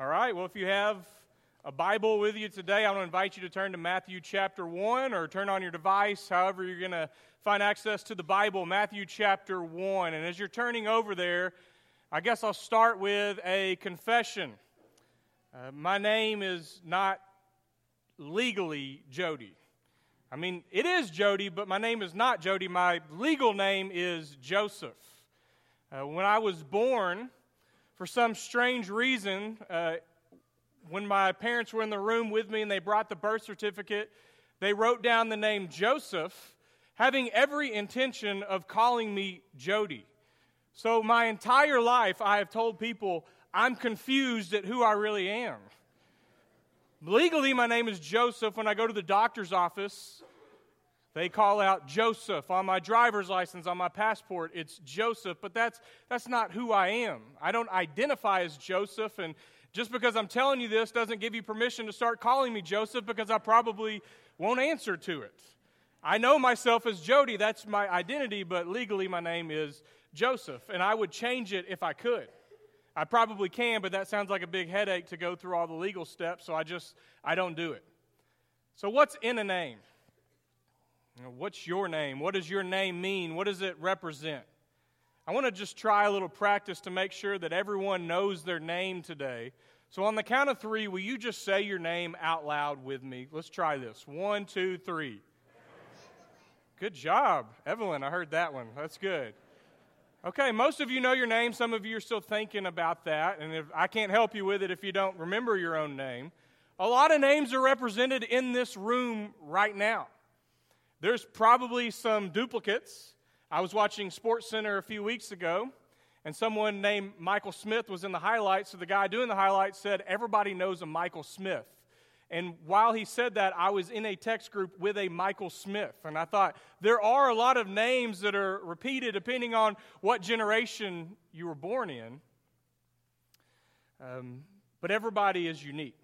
All 0.00 0.06
right, 0.06 0.32
well, 0.32 0.44
if 0.44 0.54
you 0.54 0.64
have 0.66 0.98
a 1.64 1.72
Bible 1.72 2.20
with 2.20 2.36
you 2.36 2.48
today, 2.48 2.84
I 2.84 2.90
want 2.90 3.00
to 3.00 3.02
invite 3.02 3.36
you 3.36 3.42
to 3.42 3.48
turn 3.48 3.72
to 3.72 3.78
Matthew 3.78 4.20
chapter 4.20 4.64
1 4.64 5.12
or 5.12 5.26
turn 5.26 5.48
on 5.48 5.60
your 5.60 5.72
device, 5.72 6.28
however, 6.28 6.62
you're 6.62 6.78
going 6.78 6.92
to 6.92 7.10
find 7.42 7.64
access 7.64 8.04
to 8.04 8.14
the 8.14 8.22
Bible, 8.22 8.64
Matthew 8.64 9.04
chapter 9.04 9.60
1. 9.60 10.14
And 10.14 10.24
as 10.24 10.38
you're 10.38 10.46
turning 10.46 10.86
over 10.86 11.16
there, 11.16 11.52
I 12.12 12.20
guess 12.20 12.44
I'll 12.44 12.54
start 12.54 13.00
with 13.00 13.40
a 13.44 13.74
confession. 13.80 14.52
Uh, 15.52 15.72
my 15.72 15.98
name 15.98 16.44
is 16.44 16.80
not 16.84 17.18
legally 18.18 19.02
Jody. 19.10 19.56
I 20.30 20.36
mean, 20.36 20.62
it 20.70 20.86
is 20.86 21.10
Jody, 21.10 21.48
but 21.48 21.66
my 21.66 21.78
name 21.78 22.02
is 22.02 22.14
not 22.14 22.40
Jody. 22.40 22.68
My 22.68 23.00
legal 23.10 23.52
name 23.52 23.90
is 23.92 24.36
Joseph. 24.40 24.92
Uh, 25.90 26.06
when 26.06 26.24
I 26.24 26.38
was 26.38 26.62
born, 26.62 27.30
for 27.98 28.06
some 28.06 28.36
strange 28.36 28.88
reason, 28.88 29.58
uh, 29.68 29.94
when 30.88 31.04
my 31.04 31.32
parents 31.32 31.72
were 31.72 31.82
in 31.82 31.90
the 31.90 31.98
room 31.98 32.30
with 32.30 32.48
me 32.48 32.62
and 32.62 32.70
they 32.70 32.78
brought 32.78 33.08
the 33.08 33.16
birth 33.16 33.42
certificate, 33.42 34.08
they 34.60 34.72
wrote 34.72 35.02
down 35.02 35.28
the 35.28 35.36
name 35.36 35.68
Joseph, 35.68 36.54
having 36.94 37.28
every 37.30 37.74
intention 37.74 38.44
of 38.44 38.68
calling 38.68 39.12
me 39.12 39.42
Jody. 39.56 40.06
So 40.74 41.02
my 41.02 41.26
entire 41.26 41.80
life, 41.80 42.22
I 42.22 42.38
have 42.38 42.50
told 42.50 42.78
people 42.78 43.26
I'm 43.52 43.74
confused 43.74 44.54
at 44.54 44.64
who 44.64 44.84
I 44.84 44.92
really 44.92 45.28
am. 45.28 45.56
Legally, 47.02 47.52
my 47.52 47.66
name 47.66 47.88
is 47.88 47.98
Joseph. 47.98 48.56
When 48.56 48.68
I 48.68 48.74
go 48.74 48.86
to 48.86 48.92
the 48.92 49.02
doctor's 49.02 49.52
office, 49.52 50.22
they 51.18 51.28
call 51.28 51.60
out 51.60 51.86
Joseph 51.86 52.50
on 52.50 52.66
my 52.66 52.78
driver's 52.78 53.28
license, 53.28 53.66
on 53.66 53.76
my 53.76 53.88
passport. 53.88 54.52
It's 54.54 54.78
Joseph, 54.84 55.38
but 55.40 55.52
that's, 55.52 55.80
that's 56.08 56.28
not 56.28 56.52
who 56.52 56.70
I 56.70 56.88
am. 56.88 57.22
I 57.42 57.50
don't 57.50 57.68
identify 57.70 58.42
as 58.42 58.56
Joseph, 58.56 59.18
and 59.18 59.34
just 59.72 59.90
because 59.90 60.16
I'm 60.16 60.28
telling 60.28 60.60
you 60.60 60.68
this 60.68 60.92
doesn't 60.92 61.20
give 61.20 61.34
you 61.34 61.42
permission 61.42 61.86
to 61.86 61.92
start 61.92 62.20
calling 62.20 62.52
me 62.52 62.62
Joseph 62.62 63.04
because 63.04 63.30
I 63.30 63.38
probably 63.38 64.00
won't 64.38 64.60
answer 64.60 64.96
to 64.96 65.22
it. 65.22 65.34
I 66.02 66.18
know 66.18 66.38
myself 66.38 66.86
as 66.86 67.00
Jody, 67.00 67.36
that's 67.36 67.66
my 67.66 67.88
identity, 67.90 68.44
but 68.44 68.68
legally 68.68 69.08
my 69.08 69.20
name 69.20 69.50
is 69.50 69.82
Joseph, 70.14 70.62
and 70.72 70.82
I 70.82 70.94
would 70.94 71.10
change 71.10 71.52
it 71.52 71.66
if 71.68 71.82
I 71.82 71.94
could. 71.94 72.28
I 72.94 73.04
probably 73.04 73.48
can, 73.48 73.82
but 73.82 73.92
that 73.92 74.08
sounds 74.08 74.30
like 74.30 74.42
a 74.42 74.46
big 74.46 74.68
headache 74.68 75.06
to 75.06 75.16
go 75.16 75.36
through 75.36 75.56
all 75.56 75.66
the 75.66 75.74
legal 75.74 76.04
steps, 76.04 76.44
so 76.44 76.54
I 76.54 76.62
just 76.62 76.94
I 77.24 77.34
don't 77.34 77.56
do 77.56 77.72
it. 77.72 77.82
So 78.76 78.88
what's 78.88 79.16
in 79.22 79.38
a 79.38 79.44
name? 79.44 79.78
You 81.18 81.24
know, 81.24 81.34
what's 81.36 81.66
your 81.66 81.88
name? 81.88 82.20
What 82.20 82.34
does 82.34 82.48
your 82.48 82.62
name 82.62 83.00
mean? 83.00 83.34
What 83.34 83.48
does 83.48 83.60
it 83.60 83.76
represent? 83.80 84.44
I 85.26 85.32
want 85.32 85.46
to 85.46 85.52
just 85.52 85.76
try 85.76 86.04
a 86.06 86.10
little 86.12 86.28
practice 86.28 86.80
to 86.82 86.90
make 86.90 87.10
sure 87.10 87.36
that 87.38 87.52
everyone 87.52 88.06
knows 88.06 88.44
their 88.44 88.60
name 88.60 89.02
today. 89.02 89.50
So, 89.90 90.04
on 90.04 90.14
the 90.14 90.22
count 90.22 90.48
of 90.48 90.60
three, 90.60 90.86
will 90.86 91.00
you 91.00 91.18
just 91.18 91.44
say 91.44 91.62
your 91.62 91.80
name 91.80 92.16
out 92.20 92.46
loud 92.46 92.84
with 92.84 93.02
me? 93.02 93.26
Let's 93.32 93.50
try 93.50 93.78
this. 93.78 94.06
One, 94.06 94.44
two, 94.44 94.78
three. 94.78 95.20
Good 96.78 96.94
job. 96.94 97.46
Evelyn, 97.66 98.04
I 98.04 98.10
heard 98.10 98.30
that 98.30 98.54
one. 98.54 98.68
That's 98.76 98.96
good. 98.96 99.34
Okay, 100.24 100.52
most 100.52 100.80
of 100.80 100.88
you 100.88 101.00
know 101.00 101.14
your 101.14 101.26
name. 101.26 101.52
Some 101.52 101.74
of 101.74 101.84
you 101.84 101.96
are 101.96 102.00
still 102.00 102.20
thinking 102.20 102.66
about 102.66 103.06
that. 103.06 103.40
And 103.40 103.52
if, 103.52 103.66
I 103.74 103.88
can't 103.88 104.12
help 104.12 104.36
you 104.36 104.44
with 104.44 104.62
it 104.62 104.70
if 104.70 104.84
you 104.84 104.92
don't 104.92 105.18
remember 105.18 105.56
your 105.56 105.76
own 105.76 105.96
name. 105.96 106.30
A 106.78 106.86
lot 106.86 107.12
of 107.12 107.20
names 107.20 107.52
are 107.52 107.60
represented 107.60 108.22
in 108.22 108.52
this 108.52 108.76
room 108.76 109.34
right 109.40 109.74
now. 109.74 110.06
There's 111.00 111.24
probably 111.24 111.90
some 111.90 112.30
duplicates. 112.30 113.14
I 113.50 113.60
was 113.60 113.72
watching 113.72 114.10
Sports 114.10 114.50
Center 114.50 114.78
a 114.78 114.82
few 114.82 115.02
weeks 115.02 115.30
ago, 115.30 115.68
and 116.24 116.34
someone 116.34 116.80
named 116.80 117.12
Michael 117.18 117.52
Smith 117.52 117.88
was 117.88 118.02
in 118.02 118.10
the 118.10 118.18
highlights. 118.18 118.70
So 118.70 118.78
the 118.78 118.86
guy 118.86 119.06
doing 119.06 119.28
the 119.28 119.36
highlights 119.36 119.78
said, 119.78 120.02
Everybody 120.08 120.54
knows 120.54 120.82
a 120.82 120.86
Michael 120.86 121.22
Smith. 121.22 121.66
And 122.30 122.54
while 122.66 122.92
he 122.92 123.04
said 123.04 123.36
that, 123.36 123.54
I 123.56 123.70
was 123.70 123.90
in 123.90 124.04
a 124.04 124.14
text 124.14 124.50
group 124.50 124.78
with 124.78 124.98
a 124.98 125.08
Michael 125.08 125.50
Smith. 125.50 125.94
And 126.04 126.18
I 126.18 126.26
thought, 126.26 126.56
there 126.80 127.00
are 127.00 127.30
a 127.30 127.34
lot 127.34 127.56
of 127.56 127.68
names 127.68 128.20
that 128.20 128.34
are 128.34 128.58
repeated 128.58 129.14
depending 129.14 129.54
on 129.54 129.76
what 130.02 130.20
generation 130.20 131.16
you 131.32 131.46
were 131.46 131.54
born 131.54 131.88
in. 131.88 132.20
Um, 134.00 134.42
but 134.80 134.90
everybody 134.90 135.46
is 135.46 135.64
unique. 135.64 135.98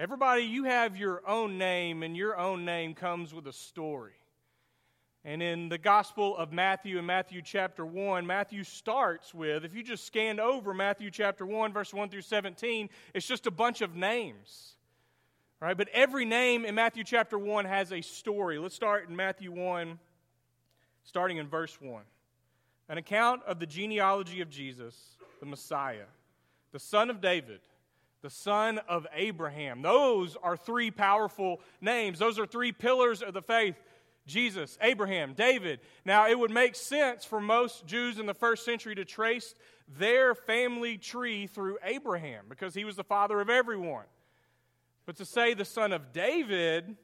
Everybody, 0.00 0.42
you 0.44 0.62
have 0.62 0.96
your 0.96 1.22
own 1.26 1.58
name, 1.58 2.04
and 2.04 2.16
your 2.16 2.38
own 2.38 2.64
name 2.64 2.94
comes 2.94 3.34
with 3.34 3.48
a 3.48 3.52
story. 3.52 4.12
And 5.24 5.42
in 5.42 5.68
the 5.68 5.76
Gospel 5.76 6.36
of 6.36 6.52
Matthew, 6.52 6.98
in 6.98 7.06
Matthew 7.06 7.42
chapter 7.42 7.84
1, 7.84 8.24
Matthew 8.24 8.62
starts 8.62 9.34
with, 9.34 9.64
if 9.64 9.74
you 9.74 9.82
just 9.82 10.06
scanned 10.06 10.38
over 10.38 10.72
Matthew 10.72 11.10
chapter 11.10 11.44
1, 11.44 11.72
verse 11.72 11.92
1 11.92 12.10
through 12.10 12.22
17, 12.22 12.88
it's 13.12 13.26
just 13.26 13.48
a 13.48 13.50
bunch 13.50 13.80
of 13.80 13.96
names. 13.96 14.76
Right? 15.60 15.76
But 15.76 15.88
every 15.88 16.24
name 16.24 16.64
in 16.64 16.76
Matthew 16.76 17.02
chapter 17.02 17.36
1 17.36 17.64
has 17.64 17.92
a 17.92 18.00
story. 18.00 18.60
Let's 18.60 18.76
start 18.76 19.08
in 19.08 19.16
Matthew 19.16 19.50
1, 19.50 19.98
starting 21.02 21.38
in 21.38 21.48
verse 21.48 21.76
1. 21.80 22.02
An 22.88 22.98
account 22.98 23.42
of 23.48 23.58
the 23.58 23.66
genealogy 23.66 24.42
of 24.42 24.48
Jesus, 24.48 24.94
the 25.40 25.46
Messiah, 25.46 26.06
the 26.70 26.78
son 26.78 27.10
of 27.10 27.20
David 27.20 27.58
the 28.22 28.30
son 28.30 28.78
of 28.88 29.06
Abraham. 29.14 29.82
Those 29.82 30.36
are 30.42 30.56
three 30.56 30.90
powerful 30.90 31.60
names. 31.80 32.18
Those 32.18 32.38
are 32.38 32.46
three 32.46 32.72
pillars 32.72 33.22
of 33.22 33.34
the 33.34 33.42
faith 33.42 33.76
Jesus, 34.28 34.76
Abraham, 34.82 35.32
David. 35.32 35.80
Now, 36.04 36.28
it 36.28 36.38
would 36.38 36.50
make 36.50 36.76
sense 36.76 37.24
for 37.24 37.40
most 37.40 37.86
Jews 37.86 38.18
in 38.18 38.26
the 38.26 38.34
first 38.34 38.64
century 38.64 38.94
to 38.94 39.04
trace 39.04 39.54
their 39.88 40.34
family 40.34 40.98
tree 40.98 41.46
through 41.46 41.78
Abraham 41.82 42.44
because 42.48 42.74
he 42.74 42.84
was 42.84 42.94
the 42.94 43.04
father 43.04 43.40
of 43.40 43.48
everyone. 43.48 44.04
But 45.06 45.16
to 45.16 45.24
say 45.24 45.54
the 45.54 45.64
son 45.64 45.92
of 45.92 46.12
David, 46.12 46.94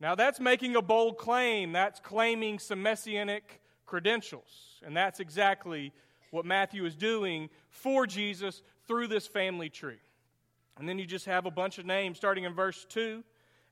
now 0.00 0.14
that's 0.14 0.38
making 0.38 0.76
a 0.76 0.82
bold 0.82 1.18
claim. 1.18 1.72
That's 1.72 1.98
claiming 1.98 2.60
some 2.60 2.80
messianic 2.80 3.60
credentials. 3.84 4.80
And 4.86 4.96
that's 4.96 5.18
exactly 5.18 5.92
what 6.30 6.44
Matthew 6.44 6.84
is 6.86 6.94
doing 6.94 7.50
for 7.68 8.06
Jesus 8.06 8.62
through 8.86 9.08
this 9.08 9.26
family 9.26 9.68
tree. 9.68 9.98
And 10.78 10.88
then 10.88 10.98
you 10.98 11.06
just 11.06 11.26
have 11.26 11.46
a 11.46 11.50
bunch 11.50 11.78
of 11.78 11.86
names 11.86 12.16
starting 12.16 12.44
in 12.44 12.54
verse 12.54 12.86
2. 12.88 13.22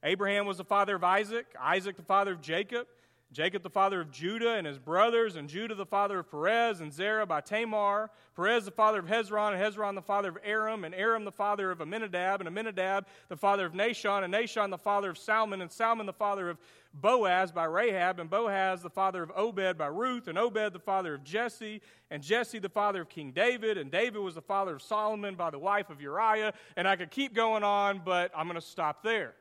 Abraham 0.02 0.46
was 0.46 0.58
the 0.58 0.64
father 0.64 0.94
of 0.94 1.04
Isaac, 1.04 1.46
Isaac 1.60 1.96
the 1.96 2.02
father 2.02 2.32
of 2.32 2.40
Jacob, 2.40 2.86
Jacob 3.30 3.62
the 3.62 3.68
father 3.68 4.00
of 4.00 4.10
Judah 4.10 4.54
and 4.54 4.66
his 4.66 4.78
brothers, 4.78 5.36
and 5.36 5.50
Judah 5.50 5.74
the 5.74 5.84
father 5.84 6.20
of 6.20 6.30
Perez 6.30 6.80
and 6.80 6.90
Zerah 6.90 7.26
by 7.26 7.42
Tamar, 7.42 8.10
Perez 8.34 8.64
the 8.64 8.70
father 8.70 9.00
of 9.00 9.06
Hezron, 9.06 9.52
and 9.52 9.62
Hezron 9.62 9.94
the 9.94 10.02
father 10.02 10.30
of 10.30 10.38
Aram, 10.42 10.84
and 10.84 10.94
Aram 10.94 11.26
the 11.26 11.32
father 11.32 11.70
of 11.70 11.82
Amminadab, 11.82 12.40
and 12.40 12.48
Amminadab 12.48 13.04
the 13.28 13.36
father 13.36 13.66
of 13.66 13.74
Nahshon, 13.74 14.24
and 14.24 14.32
Nahshon 14.32 14.70
the 14.70 14.78
father 14.78 15.10
of 15.10 15.18
Salmon, 15.18 15.60
and 15.60 15.70
Salmon 15.70 16.06
the 16.06 16.12
father 16.12 16.48
of 16.48 16.56
Boaz 16.94 17.52
by 17.52 17.64
Rahab, 17.64 18.18
and 18.18 18.30
Boaz 18.30 18.82
the 18.82 18.88
father 18.88 19.22
of 19.22 19.30
Obed 19.36 19.76
by 19.76 19.88
Ruth, 19.88 20.26
and 20.26 20.38
Obed 20.38 20.72
the 20.72 20.78
father 20.78 21.14
of 21.14 21.22
Jesse, 21.22 21.82
and 22.10 22.22
Jesse 22.22 22.58
the 22.58 22.70
father 22.70 23.02
of 23.02 23.10
King 23.10 23.32
David, 23.32 23.76
and 23.76 23.90
David 23.90 24.20
was 24.20 24.36
the 24.36 24.42
father 24.42 24.76
of 24.76 24.82
Solomon 24.82 25.34
by 25.34 25.50
the 25.50 25.58
wife 25.58 25.90
of 25.90 26.00
Uriah, 26.00 26.54
and 26.76 26.88
I 26.88 26.96
could 26.96 27.10
keep 27.10 27.34
going 27.34 27.62
on, 27.62 28.00
but 28.02 28.32
I'm 28.34 28.46
going 28.46 28.58
to 28.58 28.66
stop 28.66 29.02
there. 29.02 29.34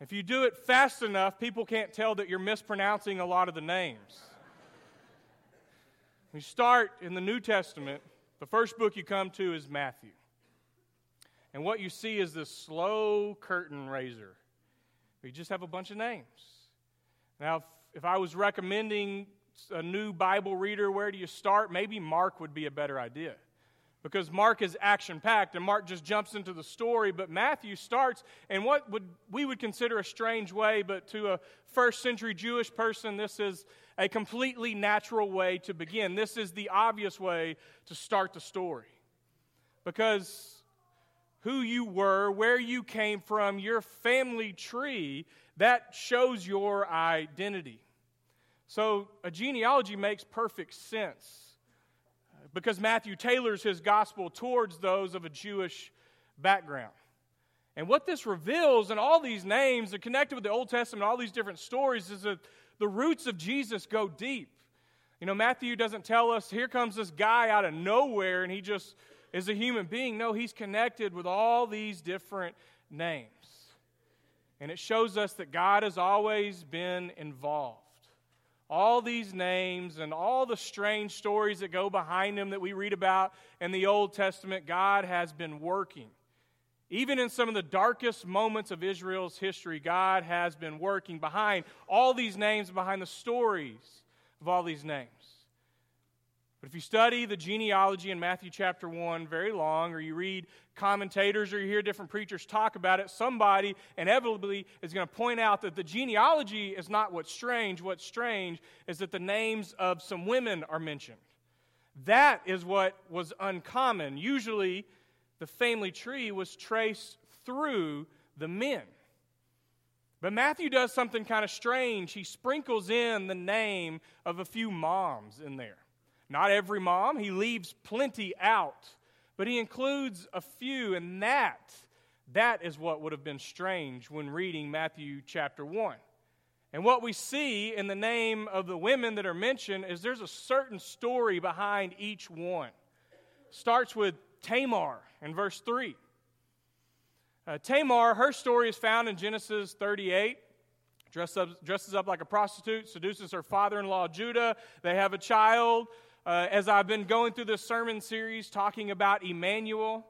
If 0.00 0.12
you 0.12 0.22
do 0.22 0.44
it 0.44 0.56
fast 0.56 1.02
enough, 1.02 1.38
people 1.38 1.66
can't 1.66 1.92
tell 1.92 2.14
that 2.14 2.28
you're 2.28 2.38
mispronouncing 2.38 3.20
a 3.20 3.26
lot 3.26 3.50
of 3.50 3.54
the 3.54 3.60
names. 3.60 4.20
We 6.32 6.40
start 6.40 6.92
in 7.02 7.12
the 7.12 7.20
New 7.20 7.38
Testament. 7.38 8.02
The 8.38 8.46
first 8.46 8.78
book 8.78 8.96
you 8.96 9.04
come 9.04 9.28
to 9.30 9.52
is 9.52 9.68
Matthew. 9.68 10.12
And 11.52 11.64
what 11.64 11.80
you 11.80 11.90
see 11.90 12.18
is 12.18 12.32
this 12.32 12.48
slow 12.48 13.36
curtain 13.40 13.90
raiser. 13.90 14.36
We 15.22 15.32
just 15.32 15.50
have 15.50 15.62
a 15.62 15.66
bunch 15.66 15.90
of 15.90 15.98
names. 15.98 16.24
Now, 17.38 17.56
if, 17.56 17.62
if 17.94 18.04
I 18.06 18.16
was 18.16 18.34
recommending 18.34 19.26
a 19.70 19.82
new 19.82 20.14
Bible 20.14 20.56
reader, 20.56 20.90
where 20.90 21.12
do 21.12 21.18
you 21.18 21.26
start? 21.26 21.70
Maybe 21.70 22.00
Mark 22.00 22.40
would 22.40 22.54
be 22.54 22.64
a 22.64 22.70
better 22.70 22.98
idea 22.98 23.34
because 24.02 24.30
Mark 24.30 24.62
is 24.62 24.76
action 24.80 25.20
packed 25.20 25.54
and 25.54 25.64
Mark 25.64 25.86
just 25.86 26.04
jumps 26.04 26.34
into 26.34 26.52
the 26.52 26.64
story. 26.64 27.12
But 27.12 27.30
Matthew 27.30 27.76
starts 27.76 28.22
in 28.48 28.64
what 28.64 28.90
would, 28.90 29.04
we 29.30 29.44
would 29.44 29.58
consider 29.58 29.98
a 29.98 30.04
strange 30.04 30.52
way, 30.52 30.82
but 30.82 31.08
to 31.08 31.32
a 31.32 31.40
first 31.72 32.02
century 32.02 32.34
Jewish 32.34 32.74
person, 32.74 33.16
this 33.16 33.38
is 33.40 33.64
a 33.98 34.08
completely 34.08 34.74
natural 34.74 35.30
way 35.30 35.58
to 35.58 35.74
begin. 35.74 36.14
This 36.14 36.36
is 36.36 36.52
the 36.52 36.70
obvious 36.70 37.20
way 37.20 37.56
to 37.86 37.94
start 37.94 38.32
the 38.32 38.40
story. 38.40 38.86
Because 39.84 40.62
who 41.40 41.60
you 41.60 41.84
were, 41.84 42.30
where 42.30 42.58
you 42.58 42.82
came 42.82 43.20
from, 43.20 43.58
your 43.58 43.82
family 43.82 44.52
tree, 44.52 45.26
that 45.56 45.94
shows 45.94 46.46
your 46.46 46.88
identity. 46.88 47.80
So 48.66 49.08
a 49.24 49.30
genealogy 49.30 49.96
makes 49.96 50.24
perfect 50.24 50.74
sense 50.74 51.49
because 52.52 52.80
Matthew 52.80 53.16
tailors 53.16 53.62
his 53.62 53.80
gospel 53.80 54.30
towards 54.30 54.78
those 54.78 55.14
of 55.14 55.24
a 55.24 55.28
Jewish 55.28 55.92
background. 56.38 56.92
And 57.76 57.88
what 57.88 58.06
this 58.06 58.26
reveals, 58.26 58.90
and 58.90 58.98
all 58.98 59.20
these 59.20 59.44
names 59.44 59.94
are 59.94 59.98
connected 59.98 60.34
with 60.34 60.44
the 60.44 60.50
Old 60.50 60.68
Testament, 60.68 61.04
all 61.04 61.16
these 61.16 61.32
different 61.32 61.58
stories, 61.58 62.10
is 62.10 62.22
that 62.22 62.38
the 62.78 62.88
roots 62.88 63.26
of 63.26 63.38
Jesus 63.38 63.86
go 63.86 64.08
deep. 64.08 64.50
You 65.20 65.26
know, 65.26 65.34
Matthew 65.34 65.76
doesn't 65.76 66.04
tell 66.04 66.30
us, 66.30 66.50
here 66.50 66.66
comes 66.66 66.96
this 66.96 67.10
guy 67.10 67.50
out 67.50 67.64
of 67.64 67.74
nowhere, 67.74 68.42
and 68.42 68.50
he 68.50 68.60
just 68.60 68.96
is 69.32 69.48
a 69.48 69.54
human 69.54 69.86
being. 69.86 70.18
No, 70.18 70.32
he's 70.32 70.52
connected 70.52 71.14
with 71.14 71.26
all 71.26 71.66
these 71.66 72.00
different 72.00 72.56
names. 72.90 73.28
And 74.60 74.70
it 74.70 74.78
shows 74.78 75.16
us 75.16 75.34
that 75.34 75.52
God 75.52 75.82
has 75.82 75.96
always 75.96 76.64
been 76.64 77.12
involved. 77.16 77.79
All 78.70 79.02
these 79.02 79.34
names 79.34 79.98
and 79.98 80.14
all 80.14 80.46
the 80.46 80.56
strange 80.56 81.12
stories 81.14 81.58
that 81.58 81.72
go 81.72 81.90
behind 81.90 82.38
them 82.38 82.50
that 82.50 82.60
we 82.60 82.72
read 82.72 82.92
about 82.92 83.34
in 83.60 83.72
the 83.72 83.86
Old 83.86 84.12
Testament, 84.14 84.64
God 84.64 85.04
has 85.04 85.32
been 85.32 85.58
working. 85.58 86.08
Even 86.88 87.18
in 87.18 87.28
some 87.28 87.48
of 87.48 87.54
the 87.54 87.62
darkest 87.62 88.26
moments 88.26 88.70
of 88.70 88.84
Israel's 88.84 89.38
history, 89.38 89.80
God 89.80 90.22
has 90.22 90.54
been 90.54 90.78
working 90.78 91.18
behind 91.18 91.64
all 91.88 92.14
these 92.14 92.36
names, 92.36 92.70
behind 92.70 93.02
the 93.02 93.06
stories 93.06 94.02
of 94.40 94.46
all 94.46 94.62
these 94.62 94.84
names. 94.84 95.08
But 96.60 96.68
if 96.68 96.74
you 96.74 96.80
study 96.80 97.24
the 97.24 97.38
genealogy 97.38 98.10
in 98.10 98.20
Matthew 98.20 98.50
chapter 98.50 98.86
1 98.86 99.26
very 99.26 99.50
long, 99.50 99.94
or 99.94 100.00
you 100.00 100.14
read 100.14 100.46
commentators, 100.76 101.54
or 101.54 101.58
you 101.58 101.66
hear 101.66 101.80
different 101.80 102.10
preachers 102.10 102.44
talk 102.44 102.76
about 102.76 103.00
it, 103.00 103.08
somebody 103.08 103.74
inevitably 103.96 104.66
is 104.82 104.92
going 104.92 105.06
to 105.06 105.14
point 105.14 105.40
out 105.40 105.62
that 105.62 105.74
the 105.74 105.82
genealogy 105.82 106.70
is 106.70 106.90
not 106.90 107.14
what's 107.14 107.32
strange. 107.32 107.80
What's 107.80 108.04
strange 108.04 108.60
is 108.86 108.98
that 108.98 109.10
the 109.10 109.18
names 109.18 109.74
of 109.78 110.02
some 110.02 110.26
women 110.26 110.64
are 110.68 110.78
mentioned. 110.78 111.16
That 112.04 112.42
is 112.44 112.62
what 112.62 112.94
was 113.08 113.32
uncommon. 113.40 114.18
Usually, 114.18 114.84
the 115.38 115.46
family 115.46 115.90
tree 115.90 116.30
was 116.30 116.54
traced 116.56 117.16
through 117.46 118.06
the 118.36 118.48
men. 118.48 118.82
But 120.20 120.34
Matthew 120.34 120.68
does 120.68 120.92
something 120.92 121.24
kind 121.24 121.42
of 121.42 121.50
strange. 121.50 122.12
He 122.12 122.24
sprinkles 122.24 122.90
in 122.90 123.26
the 123.26 123.34
name 123.34 124.02
of 124.26 124.38
a 124.38 124.44
few 124.44 124.70
moms 124.70 125.40
in 125.40 125.56
there. 125.56 125.78
Not 126.30 126.52
every 126.52 126.78
mom, 126.78 127.18
he 127.18 127.32
leaves 127.32 127.74
plenty 127.82 128.34
out, 128.40 128.88
but 129.36 129.48
he 129.48 129.58
includes 129.58 130.28
a 130.32 130.40
few, 130.40 130.94
and 130.94 131.20
that, 131.24 131.74
that 132.32 132.64
is 132.64 132.78
what 132.78 133.00
would 133.00 133.10
have 133.10 133.24
been 133.24 133.40
strange 133.40 134.08
when 134.08 134.30
reading 134.30 134.70
Matthew 134.70 135.22
chapter 135.26 135.64
1. 135.64 135.96
And 136.72 136.84
what 136.84 137.02
we 137.02 137.12
see 137.12 137.74
in 137.74 137.88
the 137.88 137.96
name 137.96 138.46
of 138.46 138.68
the 138.68 138.78
women 138.78 139.16
that 139.16 139.26
are 139.26 139.34
mentioned 139.34 139.84
is 139.88 140.02
there's 140.02 140.20
a 140.20 140.28
certain 140.28 140.78
story 140.78 141.40
behind 141.40 141.96
each 141.98 142.30
one. 142.30 142.70
Starts 143.50 143.96
with 143.96 144.14
Tamar 144.40 145.00
in 145.20 145.34
verse 145.34 145.60
3. 145.60 145.96
Uh, 147.44 147.58
Tamar, 147.58 148.14
her 148.14 148.30
story 148.30 148.68
is 148.68 148.76
found 148.76 149.08
in 149.08 149.16
Genesis 149.16 149.72
38. 149.72 150.38
Dress 151.10 151.36
up, 151.36 151.64
dresses 151.64 151.92
up 151.92 152.06
like 152.06 152.20
a 152.20 152.24
prostitute, 152.24 152.88
seduces 152.88 153.32
her 153.32 153.42
father 153.42 153.80
in 153.80 153.86
law 153.86 154.06
Judah. 154.06 154.54
They 154.82 154.94
have 154.94 155.12
a 155.12 155.18
child 155.18 155.88
uh, 156.30 156.46
as 156.52 156.68
I've 156.68 156.86
been 156.86 157.02
going 157.02 157.32
through 157.32 157.46
this 157.46 157.60
sermon 157.60 158.00
series 158.00 158.50
talking 158.50 158.92
about 158.92 159.24
Emmanuel, 159.24 160.06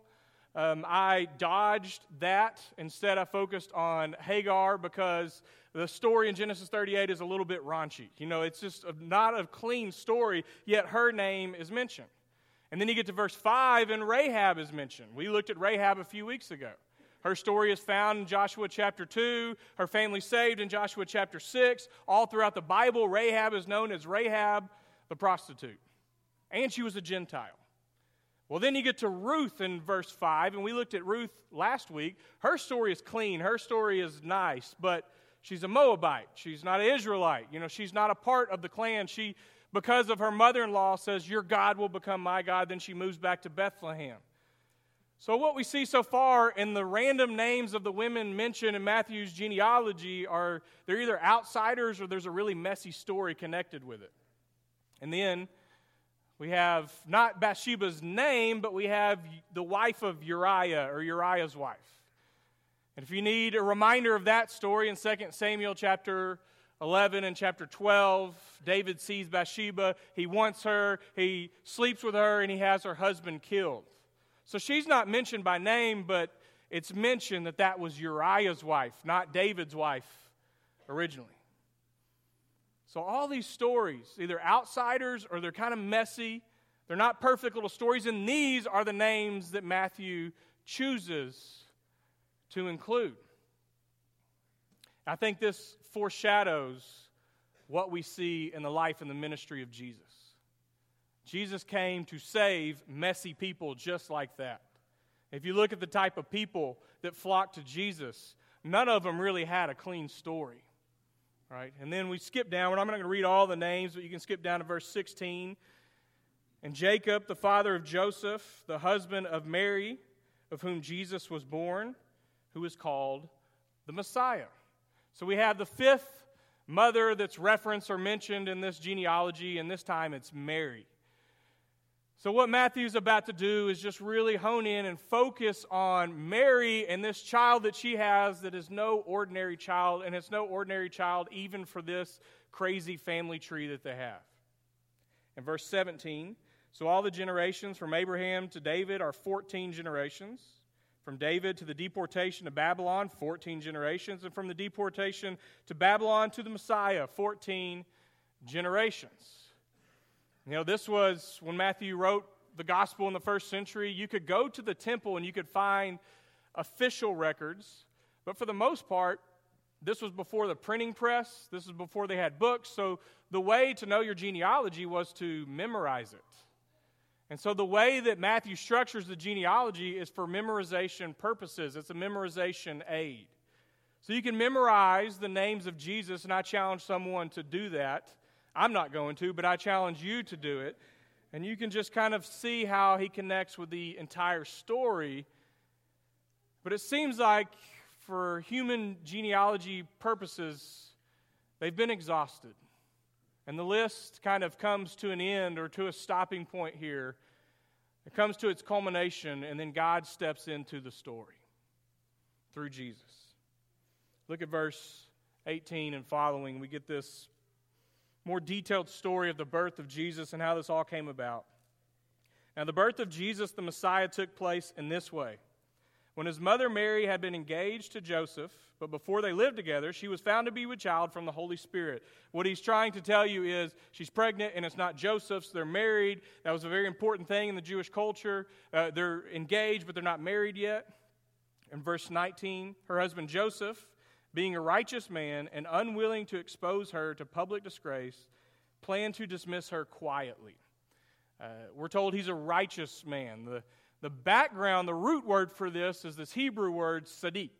um, 0.55 0.85
I 0.87 1.29
dodged 1.39 2.05
that. 2.19 2.61
Instead, 2.77 3.17
I 3.17 3.25
focused 3.25 3.73
on 3.73 4.15
Hagar 4.21 4.77
because 4.77 5.41
the 5.73 5.89
story 5.89 6.29
in 6.29 6.35
Genesis 6.35 6.69
38 6.69 7.09
is 7.09 7.21
a 7.21 7.25
little 7.25 7.47
bit 7.47 7.65
raunchy. 7.65 8.11
You 8.19 8.27
know, 8.27 8.43
it's 8.43 8.61
just 8.61 8.85
a, 8.85 8.95
not 9.01 9.41
a 9.41 9.47
clean 9.47 9.93
story, 9.93 10.45
yet 10.67 10.85
her 10.89 11.11
name 11.11 11.55
is 11.55 11.71
mentioned. 11.71 12.09
And 12.71 12.79
then 12.79 12.87
you 12.89 12.95
get 12.95 13.07
to 13.07 13.13
verse 13.13 13.35
5, 13.35 13.89
and 13.89 14.07
Rahab 14.07 14.59
is 14.59 14.75
mentioned. 14.75 15.09
We 15.15 15.31
looked 15.31 15.49
at 15.49 15.59
Rahab 15.59 16.01
a 16.01 16.05
few 16.05 16.27
weeks 16.27 16.51
ago. 16.51 16.73
Her 17.21 17.35
story 17.35 17.73
is 17.73 17.81
found 17.81 18.19
in 18.19 18.27
Joshua 18.27 18.69
chapter 18.69 19.07
2, 19.07 19.57
her 19.79 19.87
family 19.87 20.21
saved 20.21 20.61
in 20.61 20.69
Joshua 20.69 21.07
chapter 21.07 21.41
6. 21.41 21.89
All 22.07 22.27
throughout 22.27 22.55
the 22.55 22.61
Bible, 22.61 23.09
Rahab 23.09 23.55
is 23.55 23.67
known 23.67 23.91
as 23.91 24.07
Rahab 24.07 24.69
the 25.09 25.17
prostitute 25.17 25.79
and 26.51 26.73
she 26.73 26.83
was 26.83 26.97
a 26.97 27.01
Gentile. 27.01 27.59
Well, 28.49 28.59
then 28.59 28.75
you 28.75 28.83
get 28.83 28.99
to 28.99 29.09
Ruth 29.09 29.61
in 29.61 29.81
verse 29.81 30.11
5, 30.11 30.55
and 30.55 30.65
we 30.65 30.73
looked 30.73 30.95
at 30.95 31.07
Ruth 31.07 31.31
last 31.53 31.91
week. 31.91 32.17
Her 32.41 32.59
story 32.59 32.91
is 32.91 33.01
clean, 33.01 33.41
her 33.41 33.59
story 33.59 34.01
is 34.01 34.23
nice, 34.25 34.75
but 34.81 35.05
she's 35.41 35.63
a 35.63 35.69
Moabite. 35.69 36.27
She's 36.35 36.65
not 36.65 36.81
an 36.81 36.87
Israelite. 36.87 37.47
You 37.53 37.61
know, 37.61 37.69
she's 37.69 37.93
not 37.93 38.11
a 38.11 38.15
part 38.15 38.51
of 38.51 38.61
the 38.61 38.69
clan. 38.69 39.07
She, 39.07 39.37
because 39.73 40.11
of 40.11 40.19
her 40.19 40.33
mother 40.33 40.65
in 40.65 40.73
law, 40.73 40.97
says, 40.97 41.31
Your 41.31 41.43
God 41.43 41.79
will 41.79 41.89
become 41.89 42.21
my 42.21 42.43
God. 42.43 42.69
Then 42.69 42.81
she 42.81 42.93
moves 42.93 43.17
back 43.17 43.43
to 43.43 43.51
Bethlehem. 43.51 44.17
So, 45.21 45.37
what 45.37 45.55
we 45.55 45.65
see 45.65 45.85
so 45.85 46.03
far 46.03 46.51
in 46.51 46.73
the 46.73 46.85
random 46.85 47.37
names 47.37 47.75
of 47.75 47.85
the 47.85 47.93
women 47.93 48.35
mentioned 48.35 48.75
in 48.75 48.83
Matthew's 48.83 49.35
genealogy 49.35 50.27
are 50.27 50.63
they're 50.87 51.01
either 51.01 51.23
outsiders 51.23 52.01
or 52.01 52.07
there's 52.07 52.25
a 52.27 52.31
really 52.31 52.55
messy 52.55 52.91
story 52.91 53.35
connected 53.35 53.85
with 53.85 54.03
it. 54.03 54.13
And 55.03 55.13
then 55.13 55.47
we 56.41 56.49
have 56.49 56.91
not 57.07 57.39
Bathsheba's 57.39 58.03
name, 58.03 58.61
but 58.61 58.73
we 58.73 58.87
have 58.87 59.21
the 59.53 59.63
wife 59.63 60.03
of 60.03 60.25
Uriah 60.25 60.89
or 60.91 61.03
Uriah's 61.03 61.55
wife. 61.55 61.77
And 62.97 63.05
if 63.05 63.11
you 63.11 63.21
need 63.21 63.55
a 63.55 63.63
reminder 63.63 64.17
of 64.17 64.25
that 64.25 64.51
story 64.51 64.89
in 64.89 64.97
2 64.97 65.17
Samuel 65.33 65.75
chapter 65.75 66.39
11 66.81 67.25
and 67.25 67.37
chapter 67.37 67.67
12, 67.67 68.35
David 68.65 69.03
sees 69.03 69.29
Bathsheba. 69.29 69.97
He 70.17 70.27
wants 70.27 70.63
her, 70.63 71.01
he 71.15 71.51
sleeps 71.63 72.03
with 72.03 72.15
her, 72.15 72.41
and 72.41 72.51
he 72.51 72.57
has 72.57 72.85
her 72.85 72.95
husband 72.95 73.43
killed. 73.43 73.85
So 74.47 74.57
she's 74.57 74.87
not 74.87 75.09
mentioned 75.09 75.45
by 75.45 75.59
name, 75.59 76.05
but 76.09 76.31
it's 76.71 76.95
mentioned 76.95 77.47
that 77.47 77.59
that 77.59 77.79
was 77.79 78.01
Uriah's 78.01 78.65
wife, 78.65 78.95
not 79.05 79.35
David's 79.35 79.77
wife 79.77 80.09
originally. 80.89 81.29
So, 82.93 83.03
all 83.03 83.29
these 83.29 83.47
stories, 83.47 84.05
either 84.19 84.43
outsiders 84.43 85.25
or 85.31 85.41
they're 85.41 85.53
kind 85.53 85.73
of 85.73 85.79
messy, 85.79 86.43
they're 86.89 86.97
not 86.97 87.21
perfect 87.21 87.55
little 87.55 87.69
stories, 87.69 88.07
and 88.07 88.29
these 88.29 88.67
are 88.67 88.85
the 88.85 88.93
names 88.93 89.53
that 89.53 89.63
Matthew 89.63 90.33
chooses 90.65 91.67
to 92.51 92.67
include. 92.67 93.15
I 95.07 95.15
think 95.15 95.39
this 95.39 95.77
foreshadows 95.93 96.83
what 97.69 97.93
we 97.93 98.03
see 98.03 98.51
in 98.53 98.65
the 98.65 98.71
life 98.71 99.01
and 99.01 99.09
the 99.09 99.15
ministry 99.15 99.63
of 99.63 99.71
Jesus. 99.71 100.35
Jesus 101.25 101.63
came 101.63 102.05
to 102.07 102.19
save 102.19 102.83
messy 102.89 103.35
people 103.35 103.77
just 103.77 104.11
like 104.11 104.37
that. 104.39 104.63
If 105.31 105.45
you 105.45 105.55
look 105.55 105.73
at 105.73 105.79
the 105.79 105.87
type 105.87 106.19
of 106.19 106.29
people 106.29 106.77
that 107.03 107.15
flocked 107.15 107.55
to 107.55 107.63
Jesus, 107.63 108.35
none 108.65 108.89
of 108.89 109.05
them 109.05 109.21
really 109.21 109.45
had 109.45 109.71
a 109.71 109.77
clean 109.77 110.09
story. 110.09 110.65
Right? 111.51 111.73
And 111.81 111.93
then 111.93 112.09
we 112.09 112.19
skip 112.19 112.49
down. 112.49 112.79
I'm 112.79 112.87
not 112.87 112.93
going 112.93 113.03
to 113.03 113.09
read 113.09 113.25
all 113.25 113.47
the 113.47 113.57
names, 113.57 113.95
but 113.95 114.05
you 114.05 114.09
can 114.09 114.21
skip 114.21 114.43
down 114.43 114.61
to 114.61 114.65
verse 114.65 114.87
16. 114.87 115.57
And 116.63 116.75
Jacob, 116.75 117.27
the 117.27 117.35
father 117.35 117.75
of 117.75 117.85
Joseph, 117.85 118.63
the 118.67 118.79
husband 118.79 119.27
of 119.27 119.47
Mary, 119.47 119.99
of 120.53 120.63
whom 120.63 120.81
Jesus 120.81 121.29
was 121.29 121.45
born, 121.45 121.97
who 122.55 122.65
is 122.65 122.77
called 122.77 123.29
the 123.87 123.93
Messiah. 123.93 124.47
So 125.13 125.27
we 125.27 125.37
have 125.37 125.59
the 125.59 125.67
fifth 125.67 126.25
mother 126.67 127.17
that's 127.17 127.39
referenced 127.39 127.91
or 127.91 127.99
mentioned 127.99 128.49
in 128.49 128.61
this 128.61 128.79
genealogy, 128.79 129.59
and 129.59 129.69
this 129.69 129.83
time 129.83 130.15
it's 130.15 130.33
Mary. 130.33 130.87
So, 132.23 132.31
what 132.33 132.51
Matthew's 132.51 132.97
about 132.97 133.25
to 133.27 133.33
do 133.33 133.69
is 133.69 133.81
just 133.81 133.99
really 133.99 134.37
hone 134.37 134.67
in 134.67 134.85
and 134.85 135.01
focus 135.01 135.65
on 135.71 136.29
Mary 136.29 136.87
and 136.87 137.03
this 137.03 137.23
child 137.23 137.63
that 137.63 137.75
she 137.75 137.97
has 137.97 138.43
that 138.43 138.55
is 138.55 138.69
no 138.69 138.99
ordinary 139.07 139.57
child, 139.57 140.03
and 140.05 140.15
it's 140.15 140.31
no 140.31 140.45
ordinary 140.45 140.91
child 140.91 141.29
even 141.33 141.65
for 141.65 141.81
this 141.81 142.21
crazy 142.53 142.99
family 142.99 143.39
tree 143.39 143.69
that 143.69 143.83
they 143.83 143.97
have. 143.97 144.21
In 145.39 145.45
verse 145.45 145.65
17, 145.65 146.37
so 146.73 146.89
all 146.89 147.01
the 147.01 147.11
generations 147.11 147.79
from 147.79 147.95
Abraham 147.95 148.49
to 148.49 148.61
David 148.61 149.01
are 149.01 149.15
14 149.15 149.73
generations. 149.73 150.43
From 151.03 151.17
David 151.17 151.57
to 151.57 151.65
the 151.65 151.73
deportation 151.73 152.45
to 152.45 152.51
Babylon, 152.51 153.09
14 153.09 153.63
generations. 153.63 154.25
And 154.25 154.35
from 154.35 154.47
the 154.47 154.53
deportation 154.53 155.39
to 155.69 155.75
Babylon 155.75 156.29
to 156.33 156.43
the 156.43 156.51
Messiah, 156.51 157.07
14 157.07 157.87
generations. 158.45 159.40
You 160.47 160.53
know, 160.53 160.65
this 160.65 160.89
was 160.89 161.39
when 161.43 161.57
Matthew 161.57 161.97
wrote 161.97 162.25
the 162.57 162.65
gospel 162.65 163.07
in 163.07 163.13
the 163.13 163.21
first 163.21 163.49
century. 163.49 163.93
You 163.93 164.09
could 164.09 164.27
go 164.27 164.49
to 164.49 164.63
the 164.63 164.75
temple 164.75 165.17
and 165.17 165.25
you 165.25 165.33
could 165.33 165.49
find 165.49 165.99
official 166.55 167.15
records, 167.15 167.85
but 168.25 168.37
for 168.37 168.47
the 168.47 168.55
most 168.55 168.89
part, 168.89 169.21
this 169.83 170.03
was 170.03 170.13
before 170.13 170.47
the 170.47 170.55
printing 170.55 170.93
press, 170.93 171.49
this 171.51 171.67
was 171.67 171.77
before 171.77 172.07
they 172.07 172.17
had 172.17 172.39
books. 172.39 172.69
So 172.69 172.99
the 173.31 173.41
way 173.41 173.75
to 173.75 173.87
know 173.87 174.01
your 174.01 174.15
genealogy 174.15 174.85
was 174.87 175.13
to 175.15 175.47
memorize 175.49 176.13
it. 176.13 176.21
And 177.31 177.39
so 177.39 177.55
the 177.55 177.65
way 177.65 178.01
that 178.01 178.19
Matthew 178.19 178.57
structures 178.57 179.07
the 179.07 179.17
genealogy 179.17 179.97
is 179.97 180.11
for 180.11 180.27
memorization 180.27 181.17
purposes, 181.17 181.77
it's 181.77 181.91
a 181.91 181.95
memorization 181.95 182.83
aid. 182.89 183.27
So 184.03 184.13
you 184.13 184.23
can 184.23 184.37
memorize 184.37 185.19
the 185.19 185.29
names 185.29 185.67
of 185.67 185.79
Jesus, 185.79 186.25
and 186.25 186.33
I 186.33 186.43
challenge 186.43 186.83
someone 186.83 187.29
to 187.31 187.43
do 187.43 187.69
that. 187.71 188.09
I'm 188.55 188.73
not 188.73 188.93
going 188.93 189.17
to, 189.17 189.33
but 189.33 189.45
I 189.45 189.57
challenge 189.57 190.03
you 190.03 190.23
to 190.25 190.37
do 190.37 190.61
it. 190.61 190.77
And 191.33 191.47
you 191.47 191.57
can 191.57 191.71
just 191.71 191.93
kind 191.93 192.15
of 192.15 192.27
see 192.27 192.65
how 192.65 192.97
he 192.99 193.09
connects 193.09 193.57
with 193.57 193.71
the 193.71 193.97
entire 193.99 194.45
story. 194.45 195.27
But 196.65 196.73
it 196.73 196.81
seems 196.81 197.19
like 197.19 197.49
for 198.01 198.41
human 198.41 198.97
genealogy 199.05 199.85
purposes, 200.01 200.89
they've 201.61 201.75
been 201.75 201.91
exhausted. 201.91 202.55
And 203.47 203.59
the 203.59 203.65
list 203.65 204.21
kind 204.23 204.43
of 204.43 204.59
comes 204.59 204.95
to 204.97 205.11
an 205.11 205.21
end 205.21 205.59
or 205.59 205.69
to 205.71 205.87
a 205.87 205.93
stopping 205.93 206.45
point 206.45 206.75
here. 206.75 207.17
It 208.07 208.15
comes 208.15 208.37
to 208.39 208.49
its 208.49 208.63
culmination, 208.63 209.45
and 209.45 209.59
then 209.59 209.73
God 209.73 210.07
steps 210.07 210.49
into 210.49 210.81
the 210.81 210.91
story 210.91 211.35
through 212.53 212.71
Jesus. 212.71 213.03
Look 214.29 214.43
at 214.43 214.49
verse 214.49 215.07
18 215.47 215.95
and 215.95 216.05
following. 216.07 216.61
We 216.61 216.69
get 216.69 216.87
this 216.87 217.29
more 218.25 218.41
detailed 218.41 218.89
story 218.89 219.31
of 219.31 219.37
the 219.37 219.45
birth 219.45 219.79
of 219.79 219.89
Jesus 219.89 220.33
and 220.33 220.43
how 220.43 220.55
this 220.55 220.71
all 220.71 220.85
came 220.85 221.09
about. 221.09 221.45
Now, 222.57 222.65
the 222.65 222.73
birth 222.73 223.01
of 223.01 223.09
Jesus, 223.09 223.53
the 223.53 223.63
Messiah, 223.63 224.09
took 224.09 224.37
place 224.37 224.73
in 224.77 224.89
this 224.89 225.13
way. 225.13 225.37
When 226.15 226.27
his 226.27 226.41
mother 226.41 226.69
Mary 226.69 227.07
had 227.07 227.21
been 227.21 227.35
engaged 227.35 227.93
to 227.93 228.01
Joseph, 228.01 228.53
but 228.79 228.91
before 228.91 229.23
they 229.23 229.33
lived 229.33 229.57
together, 229.57 229.93
she 229.93 230.09
was 230.09 230.21
found 230.21 230.47
to 230.47 230.53
be 230.53 230.67
with 230.67 230.79
child 230.79 231.13
from 231.13 231.25
the 231.25 231.33
Holy 231.33 231.57
Spirit. 231.57 232.03
What 232.33 232.47
he's 232.47 232.61
trying 232.61 232.93
to 232.93 233.01
tell 233.01 233.25
you 233.25 233.45
is 233.45 233.75
she's 233.93 234.11
pregnant 234.11 234.53
and 234.57 234.65
it's 234.65 234.77
not 234.77 234.97
Joseph's. 234.97 235.51
They're 235.51 235.65
married. 235.65 236.23
That 236.45 236.51
was 236.51 236.65
a 236.65 236.69
very 236.69 236.87
important 236.87 237.29
thing 237.29 237.49
in 237.49 237.55
the 237.55 237.61
Jewish 237.61 237.91
culture. 237.91 238.49
Uh, 238.73 238.91
they're 238.91 239.25
engaged, 239.33 239.87
but 239.87 239.95
they're 239.95 240.03
not 240.03 240.21
married 240.21 240.57
yet. 240.57 240.87
In 241.73 241.83
verse 241.83 242.11
19, 242.11 242.75
her 242.89 242.99
husband 242.99 243.29
Joseph, 243.29 243.87
being 244.35 244.55
a 244.55 244.61
righteous 244.61 245.11
man 245.11 245.49
and 245.53 245.67
unwilling 245.71 246.27
to 246.27 246.39
expose 246.39 246.91
her 246.91 247.15
to 247.15 247.27
public 247.27 247.65
disgrace, 247.65 248.27
planned 248.81 249.15
to 249.15 249.27
dismiss 249.27 249.71
her 249.71 249.85
quietly. 249.85 250.57
Uh, 251.41 251.49
we're 251.75 251.89
told 251.89 252.15
he's 252.15 252.29
a 252.29 252.35
righteous 252.35 253.05
man. 253.07 253.45
The, 253.45 253.63
the 254.03 254.11
background, 254.11 254.87
the 254.87 254.95
root 254.95 255.27
word 255.27 255.53
for 255.53 255.71
this 255.71 256.05
is 256.05 256.17
this 256.17 256.33
Hebrew 256.33 256.71
word, 256.71 257.07
sadiq. 257.07 257.51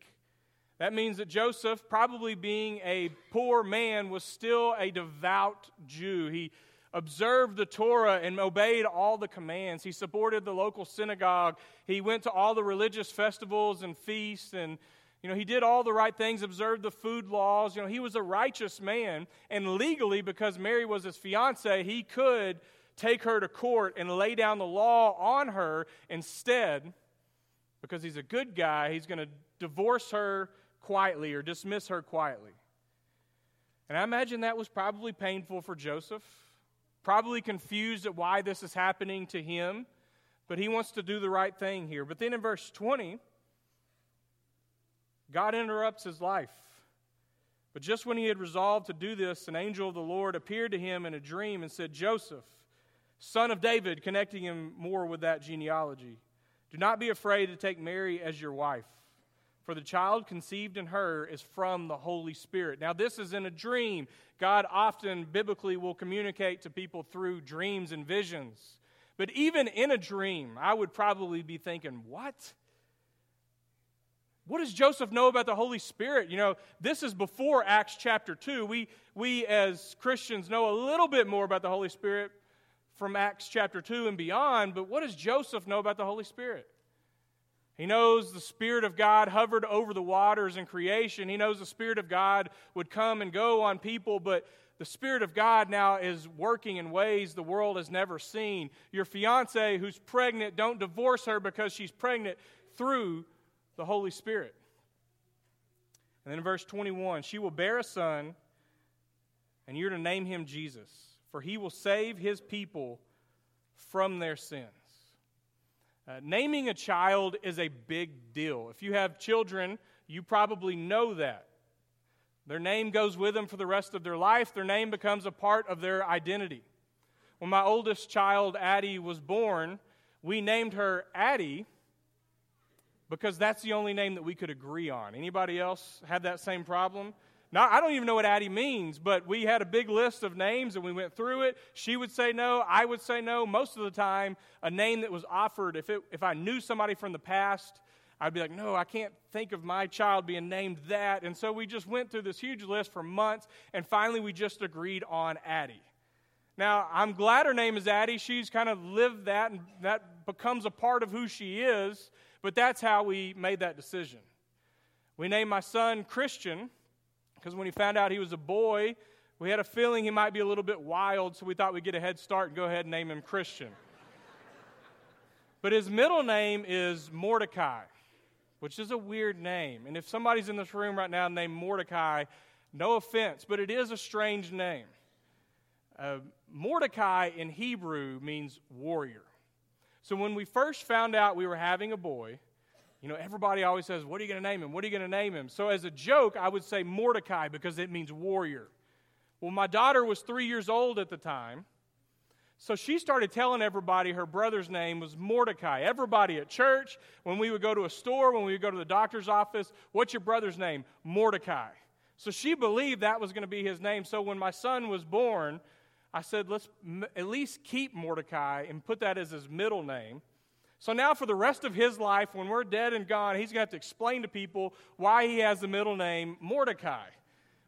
That 0.79 0.95
means 0.95 1.19
that 1.19 1.29
Joseph, 1.29 1.89
probably 1.89 2.35
being 2.35 2.81
a 2.85 3.11
poor 3.31 3.63
man, 3.63 4.09
was 4.09 4.25
still 4.25 4.75
a 4.79 4.91
devout 4.91 5.69
Jew. 5.87 6.29
He 6.29 6.53
observed 6.93 7.57
the 7.57 7.67
Torah 7.67 8.21
and 8.23 8.41
obeyed 8.41 8.87
all 8.87 9.19
the 9.19 9.29
commands. 9.29 9.85
He 9.85 9.93
supported 9.93 10.45
the 10.45 10.55
local 10.55 10.85
synagogue. 10.85 11.59
He 11.87 12.01
went 12.01 12.23
to 12.25 12.31
all 12.31 12.55
the 12.55 12.65
religious 12.65 13.11
festivals 13.11 13.83
and 13.83 13.97
feasts 13.97 14.55
and 14.55 14.79
you 15.23 15.29
know, 15.29 15.35
he 15.35 15.45
did 15.45 15.63
all 15.63 15.85
the 15.85 15.93
right 15.93 16.17
things, 16.17 16.43
observed 16.43 16.83
the 16.83 16.91
food 16.91 17.29
laws. 17.29 17.77
You 17.77 17.83
know, 17.83 17.89
he 17.89 18.01
was 18.01 18.15
a 18.15 18.23
righteous 18.23 18.81
man. 18.81 19.27
And 19.51 19.75
legally, 19.75 20.23
because 20.23 20.59
Mary 20.59 20.87
was 20.87 21.05
his 21.05 21.17
fiance, 21.17 21.85
he 21.85 22.03
could 22.03 22.61
take 22.97 23.23
her 23.25 23.39
to 23.39 23.49
court 23.49 23.95
and 23.99 24.11
lay 24.11 24.35
down 24.35 24.59
the 24.59 24.67
law 24.67 25.13
on 25.13 25.49
her. 25.49 25.87
Instead, 26.09 26.95
because 27.83 28.03
he's 28.03 28.17
a 28.17 28.23
good 28.23 28.55
guy, 28.55 28.93
he's 28.93 29.07
going 29.07 29.19
to 29.19 29.29
divorce 29.59 30.11
her 30.11 30.49
quietly 30.81 31.35
or 31.35 31.43
dismiss 31.43 31.89
her 31.89 32.01
quietly. 32.01 32.53
And 33.91 33.99
I 33.99 34.05
imagine 34.05 34.43
that 34.43 34.57
was 34.57 34.69
probably 34.69 35.13
painful 35.13 35.61
for 35.61 35.75
Joseph, 35.75 36.23
probably 37.03 37.43
confused 37.43 38.07
at 38.07 38.17
why 38.17 38.41
this 38.41 38.63
is 38.63 38.73
happening 38.73 39.27
to 39.29 39.43
him, 39.43 39.85
but 40.49 40.59
he 40.59 40.69
wants 40.69 40.93
to 40.93 41.03
do 41.03 41.21
the 41.21 41.29
right 41.29 41.55
thing 41.55 41.89
here. 41.89 42.05
But 42.05 42.19
then 42.19 42.33
in 42.33 42.41
verse 42.41 42.71
20, 42.71 43.19
God 45.33 45.55
interrupts 45.55 46.05
his 46.05 46.21
life. 46.21 46.51
But 47.73 47.83
just 47.83 48.05
when 48.05 48.17
he 48.17 48.27
had 48.27 48.39
resolved 48.39 48.87
to 48.87 48.93
do 48.93 49.15
this, 49.15 49.47
an 49.47 49.55
angel 49.55 49.89
of 49.89 49.95
the 49.95 50.01
Lord 50.01 50.35
appeared 50.35 50.73
to 50.73 50.79
him 50.79 51.07
in 51.07 51.15
a 51.15 51.21
dream 51.21 51.63
and 51.63 51.71
said, 51.71 51.93
Joseph, 51.93 52.45
son 53.19 53.51
of 53.51 53.61
David, 53.61 54.03
connecting 54.03 54.43
him 54.43 54.73
more 54.77 55.07
with 55.07 55.21
that 55.21 55.43
genealogy. 55.43 56.19
Do 56.71 56.79
not 56.79 56.99
be 56.99 57.11
afraid 57.11 57.47
to 57.47 57.57
take 57.57 57.79
Mary 57.79 58.21
as 58.21 58.41
your 58.41 58.53
wife, 58.53 58.87
for 59.65 59.75
the 59.75 59.81
child 59.81 60.27
conceived 60.27 60.77
in 60.77 60.87
her 60.87 61.27
is 61.27 61.41
from 61.41 61.87
the 61.87 61.97
Holy 61.97 62.35
Spirit. 62.35 62.81
Now, 62.81 62.93
this 62.93 63.19
is 63.19 63.35
in 63.35 63.47
a 63.47 63.51
dream. 63.51 64.09
God 64.39 64.67
often 64.71 65.27
biblically 65.31 65.77
will 65.77 65.95
communicate 65.95 66.63
to 66.63 66.71
people 66.71 67.05
through 67.05 67.43
dreams 67.43 67.93
and 67.93 68.07
visions. 68.07 68.79
But 69.17 69.31
even 69.33 69.69
in 69.69 69.91
a 69.91 69.99
dream, 69.99 70.57
I 70.59 70.75
would 70.75 70.95
probably 70.95 71.43
be 71.43 71.59
thinking, 71.59 72.03
what? 72.09 72.53
What 74.51 74.59
does 74.59 74.73
Joseph 74.73 75.13
know 75.13 75.29
about 75.29 75.47
the 75.47 75.55
Holy 75.55 75.79
Spirit? 75.79 76.29
You 76.29 76.37
know, 76.37 76.57
this 76.81 77.05
is 77.05 77.15
before 77.15 77.63
Acts 77.65 77.95
chapter 77.97 78.35
2. 78.35 78.67
We, 78.67 78.89
we 79.15 79.47
as 79.47 79.95
Christians 80.01 80.51
know 80.51 80.71
a 80.71 80.77
little 80.87 81.07
bit 81.07 81.29
more 81.29 81.45
about 81.45 81.63
the 81.63 81.69
Holy 81.69 81.89
Spirit 81.89 82.33
from 82.97 83.15
Acts 83.15 83.47
chapter 83.47 83.81
2 83.81 84.09
and 84.09 84.19
beyond, 84.19 84.75
but 84.75 84.89
what 84.89 85.05
does 85.05 85.15
Joseph 85.15 85.69
know 85.69 85.79
about 85.79 85.97
the 85.97 86.05
Holy 86.05 86.25
Spirit? 86.25 86.67
He 87.79 87.87
knows 87.87 88.33
the 88.33 88.41
Spirit 88.41 88.83
of 88.83 88.97
God 88.97 89.29
hovered 89.29 89.65
over 89.65 89.95
the 89.95 90.03
waters 90.03 90.57
in 90.57 90.67
creation. 90.67 91.29
He 91.29 91.37
knows 91.37 91.61
the 91.61 91.65
Spirit 91.65 91.99
of 91.99 92.09
God 92.09 92.51
would 92.75 92.91
come 92.91 93.23
and 93.23 93.33
go 93.33 93.63
on 93.63 93.79
people, 93.79 94.19
but 94.19 94.45
the 94.79 94.85
Spirit 94.85 95.23
of 95.23 95.33
God 95.33 95.71
now 95.71 95.99
is 95.99 96.27
working 96.27 96.79
in 96.79 96.91
ways 96.91 97.35
the 97.35 97.43
world 97.45 97.77
has 97.77 97.89
never 97.89 98.19
seen. 98.19 98.71
Your 98.91 99.05
fiance 99.05 99.79
who's 99.79 100.01
pregnant, 100.01 100.57
don't 100.57 100.81
divorce 100.81 101.27
her 101.27 101.39
because 101.39 101.73
she's 101.73 101.93
pregnant 101.93 102.37
through 102.77 103.25
the 103.81 103.87
Holy 103.87 104.11
Spirit. 104.11 104.55
And 106.25 106.31
then 106.33 106.39
in 106.39 106.45
verse 106.45 106.65
21, 106.65 107.23
she 107.23 107.39
will 107.39 107.51
bear 107.51 107.79
a 107.79 107.85
son, 107.85 108.35
and 109.67 109.77
you're 109.77 109.91
to 109.91 109.99
name 109.99 110.25
him 110.25 110.45
Jesus 110.45 111.11
for 111.31 111.41
he 111.41 111.57
will 111.57 111.71
save 111.71 112.19
his 112.19 112.41
people 112.41 113.01
from 113.91 114.19
their 114.19 114.37
sins. 114.37 114.67
Uh, 116.09 116.21
naming 116.23 116.69
a 116.69 116.75
child 116.75 117.37
is 117.43 117.59
a 117.59 117.69
big 117.69 118.33
deal. 118.33 118.69
If 118.71 118.83
you 118.83 118.95
have 118.95 119.19
children, 119.19 119.79
you 120.09 120.23
probably 120.23 120.75
know 120.75 121.15
that. 121.15 121.47
Their 122.47 122.59
name 122.59 122.91
goes 122.91 123.17
with 123.17 123.35
them 123.35 123.47
for 123.47 123.57
the 123.57 123.67
rest 123.67 123.95
of 123.95 124.03
their 124.03 124.17
life, 124.17 124.53
their 124.53 124.65
name 124.65 124.91
becomes 124.91 125.25
a 125.25 125.31
part 125.31 125.69
of 125.69 125.81
their 125.81 126.07
identity. 126.07 126.63
When 127.39 127.51
my 127.51 127.63
oldest 127.63 128.11
child, 128.11 128.57
Addie, 128.59 128.99
was 128.99 129.21
born, 129.21 129.79
we 130.23 130.41
named 130.41 130.75
her 130.75 131.05
Addie 131.15 131.67
because 133.11 133.37
that's 133.37 133.63
the 133.63 133.73
only 133.73 133.93
name 133.93 134.15
that 134.15 134.23
we 134.23 134.35
could 134.35 134.51
agree 134.51 134.89
on. 134.89 135.15
Anybody 135.15 135.59
else 135.59 136.01
have 136.07 136.23
that 136.23 136.41
same 136.41 136.65
problem? 136.65 137.13
Now, 137.53 137.69
I 137.69 137.81
don't 137.81 137.93
even 137.93 138.07
know 138.07 138.15
what 138.15 138.25
Addie 138.25 138.49
means, 138.49 139.01
but 139.01 139.27
we 139.27 139.43
had 139.43 139.61
a 139.61 139.65
big 139.65 139.91
list 139.91 140.23
of 140.23 140.37
names 140.37 140.77
and 140.77 140.85
we 140.85 140.93
went 140.93 141.17
through 141.17 141.43
it. 141.43 141.59
She 141.75 141.97
would 141.97 142.13
say 142.13 142.33
no, 142.33 142.63
I 142.67 142.85
would 142.85 143.01
say 143.01 143.21
no. 143.21 143.45
Most 143.45 143.77
of 143.77 143.83
the 143.83 143.91
time, 143.91 144.37
a 144.63 144.71
name 144.71 145.01
that 145.01 145.11
was 145.11 145.25
offered, 145.29 145.77
if, 145.77 145.91
it, 145.91 146.01
if 146.13 146.23
I 146.23 146.33
knew 146.35 146.61
somebody 146.61 146.95
from 146.95 147.11
the 147.11 147.19
past, 147.19 147.81
I'd 148.21 148.35
be 148.35 148.41
like, 148.41 148.53
no, 148.53 148.77
I 148.77 148.85
can't 148.85 149.13
think 149.33 149.51
of 149.51 149.65
my 149.65 149.89
child 149.89 150.27
being 150.27 150.49
named 150.49 150.79
that. 150.89 151.25
And 151.25 151.37
so 151.37 151.53
we 151.53 151.67
just 151.67 151.89
went 151.89 152.13
through 152.13 152.23
this 152.23 152.39
huge 152.39 152.63
list 152.63 152.93
for 152.93 153.03
months, 153.03 153.49
and 153.73 153.85
finally 153.85 154.21
we 154.21 154.33
just 154.33 154.63
agreed 154.63 155.03
on 155.09 155.39
Addie. 155.45 155.83
Now, 156.59 156.87
I'm 156.93 157.15
glad 157.15 157.47
her 157.47 157.55
name 157.55 157.79
is 157.79 157.89
Addie. 157.89 158.19
She's 158.19 158.51
kind 158.51 158.69
of 158.69 158.85
lived 158.85 159.25
that, 159.25 159.51
and 159.51 159.61
that 159.81 160.27
becomes 160.27 160.67
a 160.67 160.71
part 160.71 161.03
of 161.03 161.11
who 161.11 161.27
she 161.27 161.63
is, 161.63 162.11
but 162.43 162.55
that's 162.55 162.81
how 162.81 163.03
we 163.03 163.35
made 163.37 163.61
that 163.61 163.77
decision. 163.77 164.21
We 165.17 165.29
named 165.29 165.51
my 165.51 165.61
son 165.61 166.05
Christian 166.05 166.71
because 167.35 167.55
when 167.55 167.67
he 167.67 167.71
found 167.71 167.97
out 167.97 168.11
he 168.11 168.19
was 168.19 168.33
a 168.33 168.37
boy, 168.37 168.97
we 169.39 169.49
had 169.49 169.61
a 169.61 169.65
feeling 169.65 170.05
he 170.05 170.11
might 170.11 170.35
be 170.35 170.41
a 170.41 170.47
little 170.47 170.65
bit 170.65 170.81
wild, 170.81 171.37
so 171.37 171.47
we 171.47 171.55
thought 171.55 171.73
we'd 171.73 171.85
get 171.85 171.95
a 171.95 172.01
head 172.01 172.19
start 172.19 172.49
and 172.49 172.57
go 172.57 172.65
ahead 172.65 172.85
and 172.85 172.91
name 172.91 173.11
him 173.11 173.23
Christian. 173.23 173.69
but 175.63 175.73
his 175.73 175.89
middle 175.89 176.23
name 176.23 176.65
is 176.69 177.11
Mordecai, 177.11 177.83
which 178.61 178.79
is 178.79 178.91
a 178.91 178.99
weird 178.99 179.41
name. 179.41 179.87
And 179.87 179.97
if 179.97 180.09
somebody's 180.09 180.51
in 180.51 180.57
this 180.57 180.75
room 180.75 180.99
right 180.99 181.11
now 181.11 181.29
named 181.29 181.55
Mordecai, 181.55 182.25
no 182.73 182.97
offense, 182.97 183.47
but 183.49 183.59
it 183.61 183.71
is 183.71 183.91
a 183.91 183.97
strange 183.97 184.53
name. 184.53 184.85
Uh, 185.99 186.19
Mordecai 186.53 187.31
in 187.37 187.49
Hebrew 187.49 188.21
means 188.23 188.61
warrior. 188.71 189.23
So 190.03 190.17
when 190.17 190.35
we 190.35 190.45
first 190.45 190.85
found 190.85 191.15
out 191.15 191.37
we 191.37 191.47
were 191.47 191.57
having 191.57 191.93
a 191.93 191.97
boy, 191.97 192.39
you 193.03 193.09
know, 193.09 193.17
everybody 193.17 193.65
always 193.65 193.87
says, 193.87 194.05
What 194.05 194.21
are 194.21 194.25
you 194.25 194.29
going 194.29 194.43
to 194.43 194.49
name 194.49 194.63
him? 194.63 194.73
What 194.73 194.85
are 194.85 194.87
you 194.87 194.91
going 194.91 195.09
to 195.11 195.17
name 195.17 195.35
him? 195.35 195.49
So, 195.49 195.69
as 195.69 195.85
a 195.85 195.91
joke, 195.91 196.37
I 196.39 196.49
would 196.49 196.65
say 196.65 196.83
Mordecai 196.83 197.49
because 197.49 197.79
it 197.79 197.91
means 197.91 198.13
warrior. 198.13 198.69
Well, 199.41 199.51
my 199.51 199.67
daughter 199.67 200.05
was 200.05 200.21
three 200.21 200.47
years 200.47 200.69
old 200.69 200.99
at 200.99 201.09
the 201.09 201.17
time. 201.17 201.65
So 202.63 202.77
she 202.77 202.99
started 202.99 203.33
telling 203.33 203.63
everybody 203.63 204.13
her 204.13 204.27
brother's 204.27 204.69
name 204.69 205.01
was 205.01 205.17
Mordecai. 205.17 205.81
Everybody 205.81 206.37
at 206.37 206.51
church, 206.51 206.99
when 207.23 207.39
we 207.39 207.51
would 207.51 207.63
go 207.63 207.73
to 207.73 207.87
a 207.87 207.91
store, 207.91 208.35
when 208.35 208.45
we 208.45 208.53
would 208.53 208.61
go 208.61 208.71
to 208.71 208.77
the 208.77 208.85
doctor's 208.85 209.31
office, 209.31 209.73
what's 209.93 210.13
your 210.13 210.21
brother's 210.21 210.59
name? 210.59 210.85
Mordecai. 211.03 211.71
So 212.19 212.31
she 212.31 212.53
believed 212.53 213.01
that 213.01 213.19
was 213.19 213.33
going 213.33 213.45
to 213.45 213.49
be 213.49 213.65
his 213.65 213.81
name. 213.81 214.05
So 214.05 214.21
when 214.21 214.39
my 214.39 214.51
son 214.51 214.91
was 214.91 215.05
born, 215.05 215.59
I 216.13 216.23
said, 216.23 216.49
let's 216.49 216.69
m- 216.85 217.07
at 217.15 217.27
least 217.27 217.63
keep 217.63 217.95
Mordecai 217.95 218.67
and 218.69 218.85
put 218.85 219.01
that 219.01 219.17
as 219.17 219.31
his 219.31 219.49
middle 219.49 219.83
name. 219.83 220.23
So 220.81 220.93
now, 220.93 221.13
for 221.13 221.27
the 221.27 221.35
rest 221.35 221.65
of 221.65 221.75
his 221.75 221.99
life, 221.99 222.31
when 222.35 222.49
we're 222.49 222.65
dead 222.65 222.95
and 222.95 223.07
gone, 223.07 223.37
he's 223.37 223.53
going 223.53 223.57
to 223.57 223.61
have 223.61 223.71
to 223.71 223.77
explain 223.77 224.23
to 224.23 224.29
people 224.29 224.75
why 224.97 225.27
he 225.27 225.39
has 225.41 225.61
the 225.61 225.69
middle 225.69 225.95
name 225.95 226.39
Mordecai. 226.41 227.07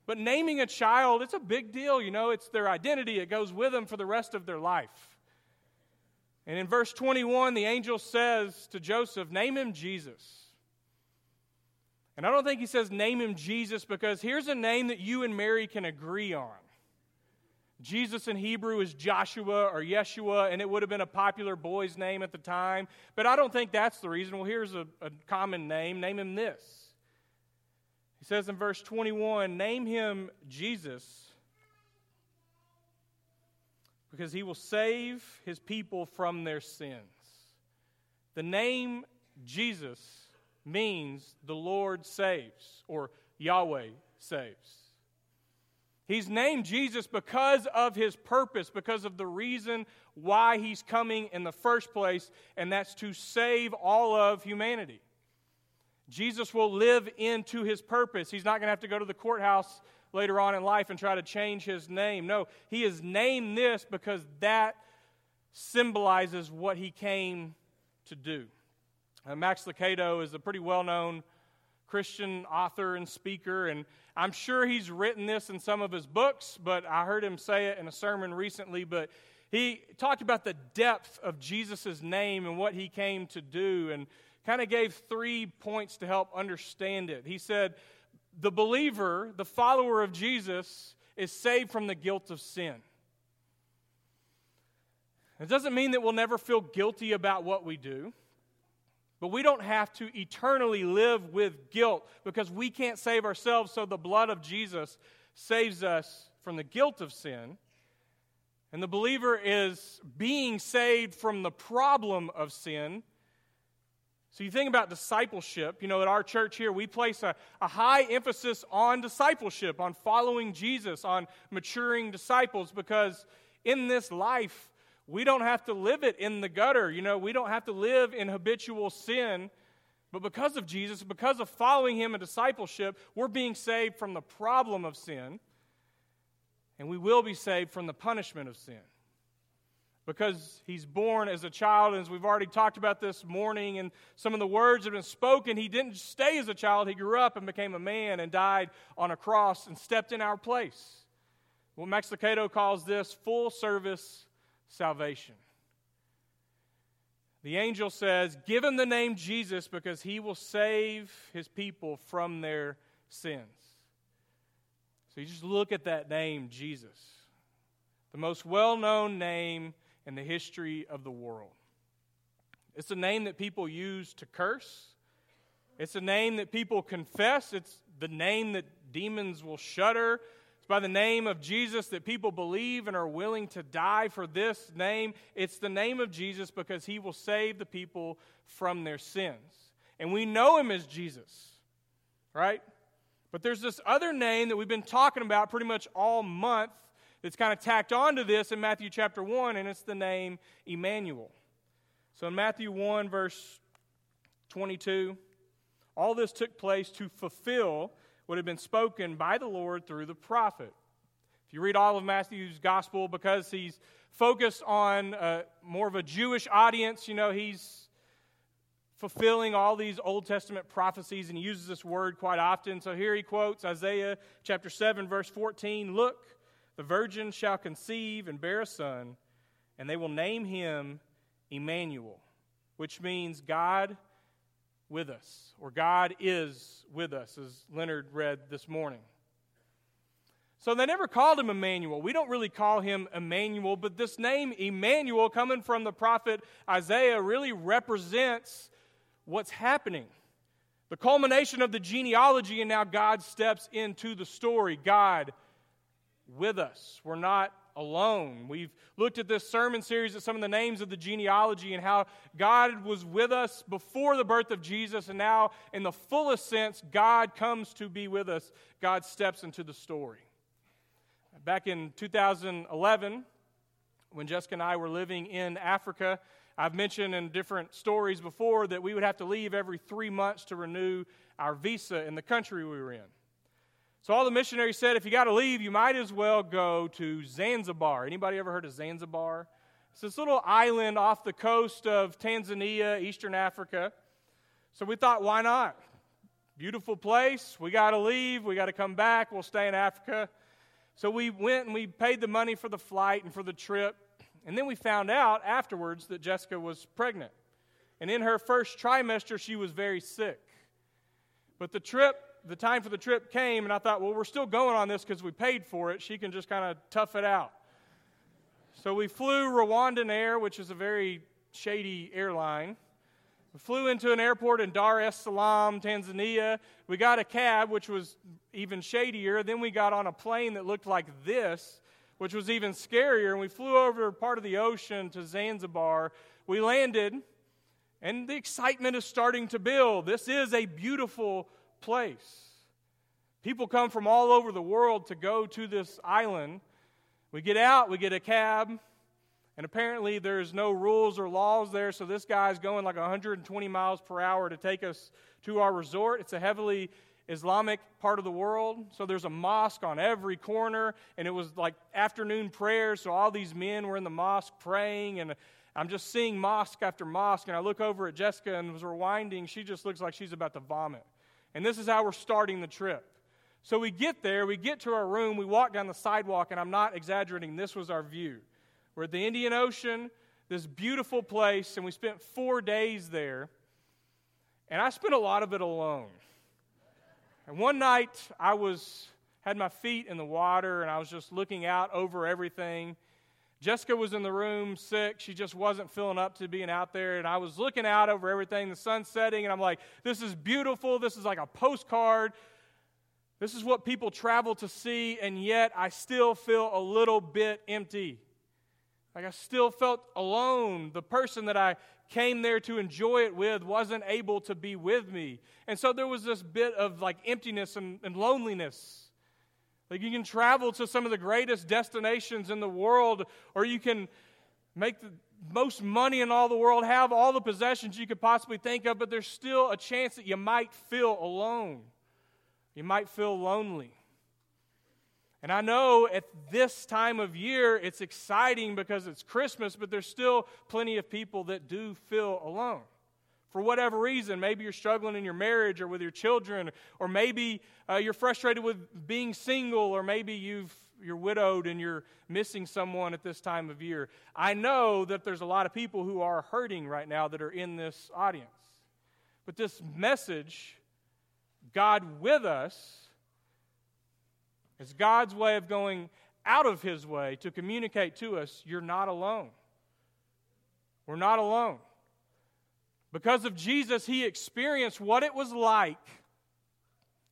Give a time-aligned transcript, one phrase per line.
[0.06, 2.00] But naming a child, it's a big deal.
[2.00, 4.88] You know, it's their identity, it goes with them for the rest of their life.
[6.46, 10.46] And in verse 21, the angel says to Joseph, Name him Jesus.
[12.16, 15.22] And I don't think he says, Name him Jesus, because here's a name that you
[15.22, 16.50] and Mary can agree on
[17.82, 21.98] Jesus in Hebrew is Joshua or Yeshua, and it would have been a popular boy's
[21.98, 22.86] name at the time.
[23.16, 24.36] But I don't think that's the reason.
[24.36, 26.00] Well, here's a, a common name.
[26.00, 26.60] Name him this.
[28.20, 31.04] He says in verse 21 Name him Jesus,
[34.12, 37.00] because he will save his people from their sins.
[38.34, 39.04] The name
[39.44, 40.28] Jesus
[40.64, 44.81] means the Lord saves, or Yahweh saves.
[46.08, 51.44] He's named Jesus because of his purpose, because of the reason why he's coming in
[51.44, 55.00] the first place, and that's to save all of humanity.
[56.08, 58.30] Jesus will live into his purpose.
[58.30, 59.80] He's not going to have to go to the courthouse
[60.12, 62.26] later on in life and try to change his name.
[62.26, 64.76] No, he is named this because that
[65.52, 67.54] symbolizes what he came
[68.06, 68.46] to do.
[69.36, 71.22] Max Lucado is a pretty well known
[71.92, 73.84] Christian author and speaker, and
[74.16, 77.66] I'm sure he's written this in some of his books, but I heard him say
[77.66, 78.84] it in a sermon recently.
[78.84, 79.10] But
[79.50, 84.06] he talked about the depth of Jesus' name and what he came to do, and
[84.46, 87.24] kind of gave three points to help understand it.
[87.26, 87.74] He said,
[88.40, 92.76] The believer, the follower of Jesus, is saved from the guilt of sin.
[95.38, 98.14] It doesn't mean that we'll never feel guilty about what we do.
[99.22, 103.86] But we don't have to eternally live with guilt because we can't save ourselves, so
[103.86, 104.98] the blood of Jesus
[105.32, 107.56] saves us from the guilt of sin.
[108.72, 113.04] And the believer is being saved from the problem of sin.
[114.32, 115.82] So you think about discipleship.
[115.82, 119.94] You know, at our church here, we place a, a high emphasis on discipleship, on
[119.94, 123.24] following Jesus, on maturing disciples, because
[123.64, 124.68] in this life,
[125.12, 126.90] we don't have to live it in the gutter.
[126.90, 129.50] You know, we don't have to live in habitual sin.
[130.10, 134.22] But because of Jesus, because of following him in discipleship, we're being saved from the
[134.22, 135.38] problem of sin.
[136.78, 138.80] And we will be saved from the punishment of sin.
[140.06, 143.90] Because he's born as a child, and as we've already talked about this morning, and
[144.16, 146.88] some of the words have been spoken, he didn't stay as a child.
[146.88, 150.22] He grew up and became a man and died on a cross and stepped in
[150.22, 151.04] our place.
[151.74, 154.24] What Max Lucado calls this full service
[154.72, 155.34] salvation.
[157.42, 162.40] The angel says, Give him the name Jesus because he will save his people from
[162.40, 163.42] their sins.
[165.14, 166.98] So you just look at that name, Jesus,
[168.12, 169.74] the most well known name
[170.06, 171.50] in the history of the world.
[172.74, 174.94] It's a name that people use to curse,
[175.78, 180.20] it's a name that people confess, it's the name that demons will shudder
[180.62, 184.28] it's by the name of Jesus that people believe and are willing to die for
[184.28, 185.12] this name.
[185.34, 189.72] It's the name of Jesus because he will save the people from their sins.
[189.98, 191.48] And we know him as Jesus,
[192.32, 192.62] right?
[193.32, 196.70] But there's this other name that we've been talking about pretty much all month
[197.22, 201.32] that's kind of tacked onto this in Matthew chapter 1, and it's the name Emmanuel.
[202.14, 203.58] So in Matthew 1, verse
[204.50, 205.16] 22,
[205.96, 207.90] all this took place to fulfill
[208.32, 210.72] what had been spoken by the Lord through the prophet.
[211.46, 213.78] If you read all of Matthew's gospel, because he's
[214.12, 217.90] focused on uh, more of a Jewish audience, you know, he's
[218.96, 222.80] fulfilling all these Old Testament prophecies, and he uses this word quite often.
[222.80, 226.16] So here he quotes Isaiah chapter 7, verse 14 Look,
[226.76, 229.18] the virgin shall conceive and bear a son,
[229.78, 231.00] and they will name him
[231.50, 232.18] Emmanuel,
[232.78, 233.98] which means God
[234.92, 239.00] with us, or God is with us, as Leonard read this morning.
[240.58, 242.00] So they never called him Emmanuel.
[242.00, 247.20] We don't really call him Emmanuel, but this name, Emmanuel, coming from the prophet Isaiah,
[247.20, 248.70] really represents
[249.24, 250.04] what's happening.
[250.90, 254.78] The culmination of the genealogy, and now God steps into the story.
[254.84, 255.32] God
[256.28, 257.00] with us.
[257.02, 258.46] We're not alone.
[258.48, 261.82] We've looked at this sermon series at some of the names of the genealogy and
[261.82, 262.06] how
[262.36, 266.82] God was with us before the birth of Jesus, and now, in the fullest sense,
[266.92, 268.52] God comes to be with us.
[268.80, 270.20] God steps into the story.
[271.44, 273.24] Back in 2011,
[274.12, 276.20] when Jessica and I were living in Africa,
[276.56, 280.44] I've mentioned in different stories before that we would have to leave every three months
[280.46, 281.04] to renew
[281.38, 283.00] our visa in the country we were in.
[284.04, 286.88] So all the missionaries said, if you got to leave, you might as well go
[286.88, 288.04] to Zanzibar.
[288.04, 289.46] Anybody ever heard of Zanzibar?
[289.92, 293.92] It's this little island off the coast of Tanzania, Eastern Africa.
[294.72, 295.78] So we thought, why not?
[296.58, 297.56] Beautiful place.
[297.60, 298.42] We got to leave.
[298.42, 299.30] We got to come back.
[299.30, 300.28] We'll stay in Africa.
[300.96, 303.94] So we went and we paid the money for the flight and for the trip.
[304.44, 307.30] And then we found out afterwards that Jessica was pregnant.
[308.00, 310.40] And in her first trimester, she was very sick.
[311.60, 314.46] But the trip the time for the trip came, and I thought, well, we're still
[314.46, 316.02] going on this because we paid for it.
[316.02, 317.52] She can just kind of tough it out.
[318.82, 322.76] So we flew Rwandan Air, which is a very shady airline.
[323.52, 326.58] We flew into an airport in Dar es Salaam, Tanzania.
[326.86, 328.16] We got a cab, which was
[328.52, 329.42] even shadier.
[329.42, 331.80] Then we got on a plane that looked like this,
[332.16, 333.30] which was even scarier.
[333.30, 336.12] And we flew over part of the ocean to Zanzibar.
[336.46, 337.14] We landed,
[338.00, 340.06] and the excitement is starting to build.
[340.06, 341.48] This is a beautiful
[341.82, 342.40] place.
[343.42, 346.60] People come from all over the world to go to this island.
[347.32, 348.78] We get out, we get a cab,
[349.56, 354.00] and apparently there's no rules or laws there, so this guy's going like 120 miles
[354.00, 355.10] per hour to take us
[355.42, 356.20] to our resort.
[356.20, 356.88] It's a heavily
[357.28, 361.56] Islamic part of the world, so there's a mosque on every corner, and it was
[361.56, 365.34] like afternoon prayer, so all these men were in the mosque praying, and
[365.74, 369.46] I'm just seeing mosque after mosque, and I look over at Jessica and was we're
[369.46, 371.04] she just looks like she's about to vomit.
[371.54, 373.04] And this is how we're starting the trip.
[373.62, 376.58] So we get there, we get to our room, we walk down the sidewalk, and
[376.58, 378.38] I'm not exaggerating, this was our view.
[378.96, 380.10] We're at the Indian Ocean,
[380.48, 383.48] this beautiful place, and we spent four days there.
[384.68, 386.08] And I spent a lot of it alone.
[387.46, 389.08] And one night I was
[389.42, 392.96] had my feet in the water and I was just looking out over everything.
[393.62, 395.20] Jessica was in the room sick.
[395.20, 397.18] She just wasn't feeling up to being out there.
[397.18, 400.34] And I was looking out over everything, the sun setting, and I'm like, this is
[400.34, 400.98] beautiful.
[400.98, 402.32] This is like a postcard.
[403.38, 407.60] This is what people travel to see, and yet I still feel a little bit
[407.68, 408.18] empty.
[409.14, 410.90] Like I still felt alone.
[410.92, 411.76] The person that I
[412.08, 415.38] came there to enjoy it with wasn't able to be with me.
[415.68, 419.11] And so there was this bit of like emptiness and, and loneliness.
[419.92, 423.24] Like you can travel to some of the greatest destinations in the world,
[423.54, 424.08] or you can
[424.74, 425.10] make the
[425.52, 428.98] most money in all the world, have all the possessions you could possibly think of,
[428.98, 431.82] but there's still a chance that you might feel alone.
[432.74, 433.92] You might feel lonely.
[435.42, 440.06] And I know at this time of year it's exciting because it's Christmas, but there's
[440.06, 442.80] still plenty of people that do feel alone.
[443.52, 447.60] For whatever reason, maybe you're struggling in your marriage or with your children, or maybe
[447.88, 453.12] uh, you're frustrated with being single, or maybe you've, you're widowed and you're missing someone
[453.12, 454.08] at this time of year.
[454.34, 457.50] I know that there's a lot of people who are hurting right now that are
[457.50, 458.48] in this audience.
[459.44, 460.76] But this message
[461.74, 463.08] God with us
[464.80, 466.10] is God's way of going
[466.44, 469.50] out of His way to communicate to us you're not alone.
[471.06, 471.78] We're not alone.
[473.12, 475.98] Because of Jesus, He experienced what it was like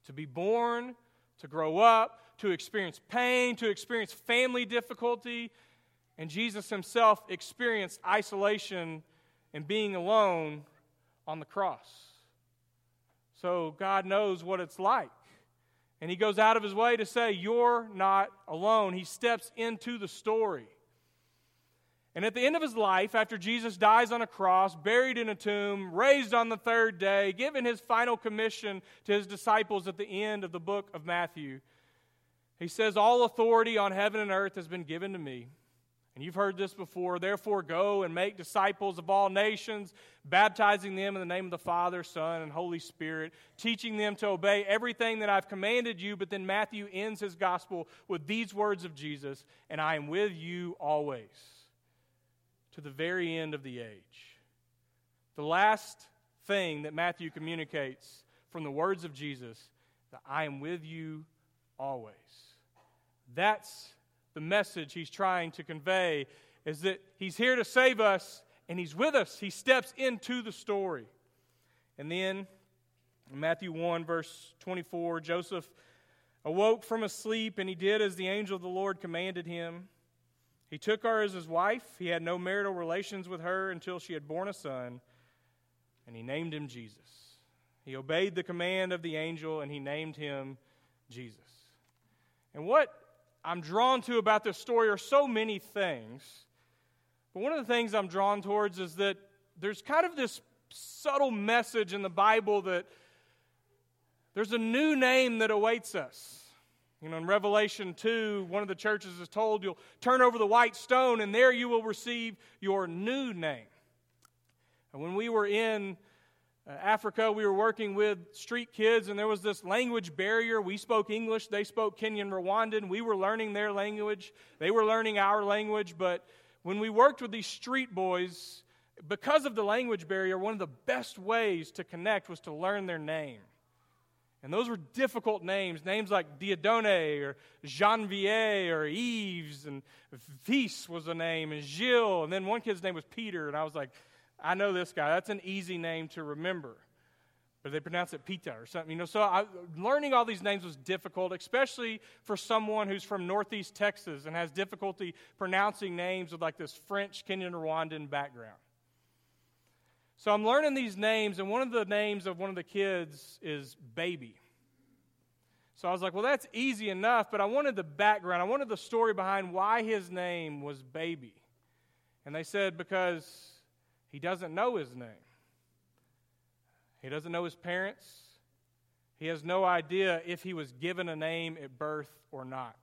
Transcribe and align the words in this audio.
to 0.06 0.12
be 0.12 0.26
born, 0.26 0.94
to 1.38 1.48
grow 1.48 1.78
up, 1.78 2.20
to 2.38 2.50
experience 2.50 3.00
pain, 3.08 3.56
to 3.56 3.68
experience 3.68 4.12
family 4.12 4.64
difficulty. 4.64 5.50
And 6.18 6.28
Jesus 6.28 6.68
Himself 6.68 7.22
experienced 7.28 8.00
isolation 8.06 9.02
and 9.54 9.66
being 9.66 9.96
alone 9.96 10.62
on 11.26 11.40
the 11.40 11.46
cross. 11.46 12.10
So 13.40 13.74
God 13.78 14.04
knows 14.04 14.44
what 14.44 14.60
it's 14.60 14.78
like. 14.78 15.10
And 16.00 16.10
he 16.10 16.16
goes 16.16 16.38
out 16.38 16.56
of 16.56 16.62
his 16.62 16.74
way 16.74 16.96
to 16.96 17.04
say, 17.04 17.32
You're 17.32 17.88
not 17.94 18.28
alone. 18.48 18.94
He 18.94 19.04
steps 19.04 19.50
into 19.56 19.98
the 19.98 20.08
story. 20.08 20.66
And 22.14 22.24
at 22.24 22.34
the 22.34 22.44
end 22.44 22.56
of 22.56 22.62
his 22.62 22.76
life, 22.76 23.14
after 23.14 23.38
Jesus 23.38 23.76
dies 23.76 24.10
on 24.10 24.20
a 24.20 24.26
cross, 24.26 24.74
buried 24.74 25.16
in 25.16 25.28
a 25.28 25.34
tomb, 25.34 25.94
raised 25.94 26.34
on 26.34 26.48
the 26.48 26.56
third 26.56 26.98
day, 26.98 27.32
given 27.32 27.64
his 27.64 27.80
final 27.80 28.16
commission 28.16 28.82
to 29.04 29.12
his 29.12 29.26
disciples 29.26 29.86
at 29.86 29.96
the 29.96 30.22
end 30.22 30.42
of 30.42 30.50
the 30.50 30.58
book 30.58 30.90
of 30.92 31.06
Matthew, 31.06 31.60
he 32.58 32.68
says, 32.68 32.96
All 32.96 33.24
authority 33.24 33.78
on 33.78 33.92
heaven 33.92 34.20
and 34.20 34.30
earth 34.30 34.56
has 34.56 34.68
been 34.68 34.84
given 34.84 35.12
to 35.12 35.18
me. 35.18 35.48
And 36.14 36.24
you've 36.24 36.34
heard 36.34 36.56
this 36.56 36.74
before. 36.74 37.18
Therefore, 37.18 37.62
go 37.62 38.02
and 38.02 38.14
make 38.14 38.36
disciples 38.36 38.98
of 38.98 39.08
all 39.08 39.30
nations, 39.30 39.94
baptizing 40.24 40.96
them 40.96 41.16
in 41.16 41.20
the 41.20 41.34
name 41.34 41.46
of 41.46 41.50
the 41.50 41.58
Father, 41.58 42.02
Son, 42.02 42.42
and 42.42 42.50
Holy 42.50 42.80
Spirit, 42.80 43.32
teaching 43.56 43.96
them 43.96 44.16
to 44.16 44.26
obey 44.26 44.64
everything 44.64 45.20
that 45.20 45.30
I've 45.30 45.48
commanded 45.48 46.00
you. 46.00 46.16
But 46.16 46.28
then 46.28 46.44
Matthew 46.44 46.88
ends 46.92 47.20
his 47.20 47.36
gospel 47.36 47.88
with 48.08 48.26
these 48.26 48.52
words 48.52 48.84
of 48.84 48.94
Jesus 48.94 49.44
And 49.70 49.80
I 49.80 49.94
am 49.94 50.08
with 50.08 50.32
you 50.32 50.76
always, 50.80 51.30
to 52.72 52.80
the 52.80 52.90
very 52.90 53.36
end 53.36 53.54
of 53.54 53.62
the 53.62 53.80
age. 53.80 54.38
The 55.36 55.44
last 55.44 55.98
thing 56.46 56.82
that 56.82 56.94
Matthew 56.94 57.30
communicates 57.30 58.24
from 58.50 58.64
the 58.64 58.70
words 58.70 59.04
of 59.04 59.12
Jesus 59.12 59.70
that 60.10 60.20
I 60.28 60.44
am 60.44 60.60
with 60.60 60.84
you 60.84 61.24
always. 61.78 62.14
That's 63.34 63.94
the 64.34 64.40
message 64.40 64.92
he's 64.92 65.10
trying 65.10 65.52
to 65.52 65.62
convey 65.62 66.26
is 66.64 66.82
that 66.82 67.00
he's 67.16 67.36
here 67.36 67.56
to 67.56 67.64
save 67.64 68.00
us 68.00 68.42
and 68.68 68.78
he's 68.78 68.94
with 68.94 69.14
us. 69.14 69.38
He 69.38 69.50
steps 69.50 69.92
into 69.96 70.42
the 70.42 70.52
story. 70.52 71.06
And 71.98 72.10
then 72.10 72.46
in 73.32 73.40
Matthew 73.40 73.72
1, 73.72 74.04
verse 74.04 74.54
24, 74.60 75.20
Joseph 75.20 75.68
awoke 76.44 76.84
from 76.84 77.02
a 77.02 77.08
sleep 77.08 77.58
and 77.58 77.68
he 77.68 77.74
did 77.74 78.02
as 78.02 78.16
the 78.16 78.28
angel 78.28 78.56
of 78.56 78.62
the 78.62 78.68
Lord 78.68 79.00
commanded 79.00 79.46
him. 79.46 79.88
He 80.70 80.78
took 80.78 81.02
her 81.02 81.22
as 81.22 81.32
his 81.32 81.48
wife. 81.48 81.84
He 81.98 82.06
had 82.06 82.22
no 82.22 82.38
marital 82.38 82.72
relations 82.72 83.28
with 83.28 83.40
her 83.40 83.70
until 83.70 83.98
she 83.98 84.14
had 84.14 84.28
borne 84.28 84.48
a 84.48 84.52
son, 84.52 85.00
and 86.06 86.16
he 86.16 86.22
named 86.22 86.54
him 86.54 86.68
Jesus. 86.68 87.00
He 87.84 87.96
obeyed 87.96 88.34
the 88.34 88.42
command 88.42 88.92
of 88.92 89.02
the 89.02 89.16
angel 89.16 89.62
and 89.62 89.72
he 89.72 89.80
named 89.80 90.16
him 90.16 90.58
Jesus. 91.08 91.38
And 92.54 92.66
what 92.66 92.92
I'm 93.44 93.60
drawn 93.60 94.02
to 94.02 94.18
about 94.18 94.44
this 94.44 94.58
story 94.58 94.88
are 94.88 94.98
so 94.98 95.26
many 95.26 95.58
things. 95.58 96.22
But 97.32 97.40
one 97.40 97.52
of 97.52 97.66
the 97.66 97.72
things 97.72 97.94
I'm 97.94 98.08
drawn 98.08 98.42
towards 98.42 98.78
is 98.78 98.96
that 98.96 99.16
there's 99.58 99.82
kind 99.82 100.04
of 100.04 100.14
this 100.14 100.40
subtle 100.68 101.30
message 101.30 101.94
in 101.94 102.02
the 102.02 102.10
Bible 102.10 102.62
that 102.62 102.86
there's 104.34 104.52
a 104.52 104.58
new 104.58 104.94
name 104.94 105.38
that 105.38 105.50
awaits 105.50 105.94
us. 105.94 106.39
You 107.02 107.08
know, 107.08 107.16
in 107.16 107.26
Revelation 107.26 107.94
2, 107.94 108.46
one 108.50 108.60
of 108.60 108.68
the 108.68 108.74
churches 108.74 109.18
is 109.20 109.28
told 109.28 109.64
you'll 109.64 109.78
turn 110.02 110.20
over 110.20 110.36
the 110.36 110.46
white 110.46 110.76
stone 110.76 111.22
and 111.22 111.34
there 111.34 111.50
you 111.50 111.68
will 111.68 111.82
receive 111.82 112.36
your 112.60 112.86
new 112.86 113.32
name. 113.32 113.64
And 114.92 115.00
when 115.00 115.14
we 115.14 115.30
were 115.30 115.46
in 115.46 115.96
uh, 116.68 116.72
Africa, 116.72 117.32
we 117.32 117.46
were 117.46 117.54
working 117.54 117.94
with 117.94 118.18
street 118.32 118.72
kids, 118.72 119.08
and 119.08 119.18
there 119.18 119.28
was 119.28 119.40
this 119.40 119.64
language 119.64 120.14
barrier. 120.14 120.60
We 120.60 120.76
spoke 120.76 121.08
English, 121.08 121.46
they 121.46 121.64
spoke 121.64 121.98
Kinyarwanda. 121.98 122.86
We 122.86 123.00
were 123.00 123.16
learning 123.16 123.54
their 123.54 123.72
language, 123.72 124.32
they 124.58 124.70
were 124.70 124.84
learning 124.84 125.18
our 125.18 125.42
language. 125.42 125.94
But 125.96 126.26
when 126.62 126.80
we 126.80 126.90
worked 126.90 127.22
with 127.22 127.30
these 127.30 127.46
street 127.46 127.94
boys, 127.94 128.62
because 129.08 129.46
of 129.46 129.54
the 129.54 129.64
language 129.64 130.06
barrier, 130.06 130.36
one 130.36 130.52
of 130.52 130.58
the 130.58 130.66
best 130.66 131.18
ways 131.18 131.70
to 131.72 131.84
connect 131.84 132.28
was 132.28 132.40
to 132.40 132.52
learn 132.52 132.84
their 132.84 132.98
name. 132.98 133.40
And 134.42 134.52
those 134.52 134.68
were 134.68 134.78
difficult 134.78 135.42
names, 135.42 135.84
names 135.84 136.10
like 136.10 136.38
Dieudonné 136.38 137.20
or 137.20 137.36
Janvier 137.64 138.74
or 138.74 138.86
Yves, 138.86 139.66
and 139.66 139.82
Vice 140.44 140.88
was 140.88 141.08
a 141.08 141.14
name, 141.14 141.52
and 141.52 141.62
Gilles, 141.62 142.24
and 142.24 142.32
then 142.32 142.46
one 142.46 142.62
kid's 142.62 142.82
name 142.82 142.94
was 142.94 143.04
Peter, 143.04 143.48
and 143.48 143.56
I 143.56 143.64
was 143.64 143.74
like, 143.74 143.90
I 144.42 144.54
know 144.54 144.72
this 144.72 144.92
guy. 144.92 145.10
That's 145.10 145.28
an 145.28 145.42
easy 145.44 145.76
name 145.76 146.08
to 146.08 146.22
remember. 146.22 146.76
But 147.62 147.72
they 147.72 147.80
pronounce 147.80 148.14
it 148.14 148.24
Pita 148.24 148.54
or 148.58 148.64
something, 148.64 148.90
you 148.90 148.96
know. 148.96 149.04
So 149.04 149.20
I, 149.20 149.44
learning 149.76 150.14
all 150.14 150.24
these 150.24 150.42
names 150.42 150.64
was 150.64 150.76
difficult, 150.76 151.34
especially 151.34 152.00
for 152.22 152.34
someone 152.34 152.88
who's 152.88 153.04
from 153.04 153.26
Northeast 153.26 153.74
Texas 153.74 154.24
and 154.24 154.34
has 154.34 154.50
difficulty 154.50 155.14
pronouncing 155.36 155.94
names 155.94 156.32
with 156.32 156.40
like 156.40 156.56
this 156.56 156.72
French, 156.88 157.26
Kenyan, 157.26 157.52
Rwandan 157.52 158.08
background. 158.08 158.56
So 160.20 160.34
I'm 160.34 160.44
learning 160.44 160.74
these 160.74 160.98
names, 160.98 161.38
and 161.38 161.48
one 161.48 161.62
of 161.62 161.70
the 161.70 161.86
names 161.86 162.26
of 162.26 162.38
one 162.38 162.50
of 162.50 162.54
the 162.54 162.62
kids 162.62 163.38
is 163.40 163.74
Baby. 163.94 164.34
So 165.76 165.88
I 165.88 165.92
was 165.92 166.02
like, 166.02 166.12
well, 166.12 166.22
that's 166.22 166.46
easy 166.52 166.90
enough, 166.90 167.30
but 167.30 167.40
I 167.40 167.46
wanted 167.46 167.74
the 167.74 167.84
background. 167.84 168.42
I 168.42 168.44
wanted 168.44 168.68
the 168.68 168.76
story 168.76 169.14
behind 169.14 169.54
why 169.54 169.82
his 169.82 170.10
name 170.10 170.60
was 170.60 170.82
Baby. 170.82 171.32
And 172.26 172.34
they 172.34 172.42
said, 172.42 172.76
because 172.76 173.52
he 174.12 174.18
doesn't 174.18 174.54
know 174.54 174.76
his 174.76 174.94
name, 174.94 175.08
he 177.00 177.08
doesn't 177.08 177.32
know 177.32 177.44
his 177.44 177.56
parents, 177.56 178.04
he 179.18 179.28
has 179.28 179.42
no 179.42 179.64
idea 179.64 180.20
if 180.26 180.42
he 180.42 180.52
was 180.52 180.70
given 180.72 181.08
a 181.08 181.16
name 181.16 181.56
at 181.64 181.78
birth 181.78 182.10
or 182.30 182.44
not. 182.44 182.76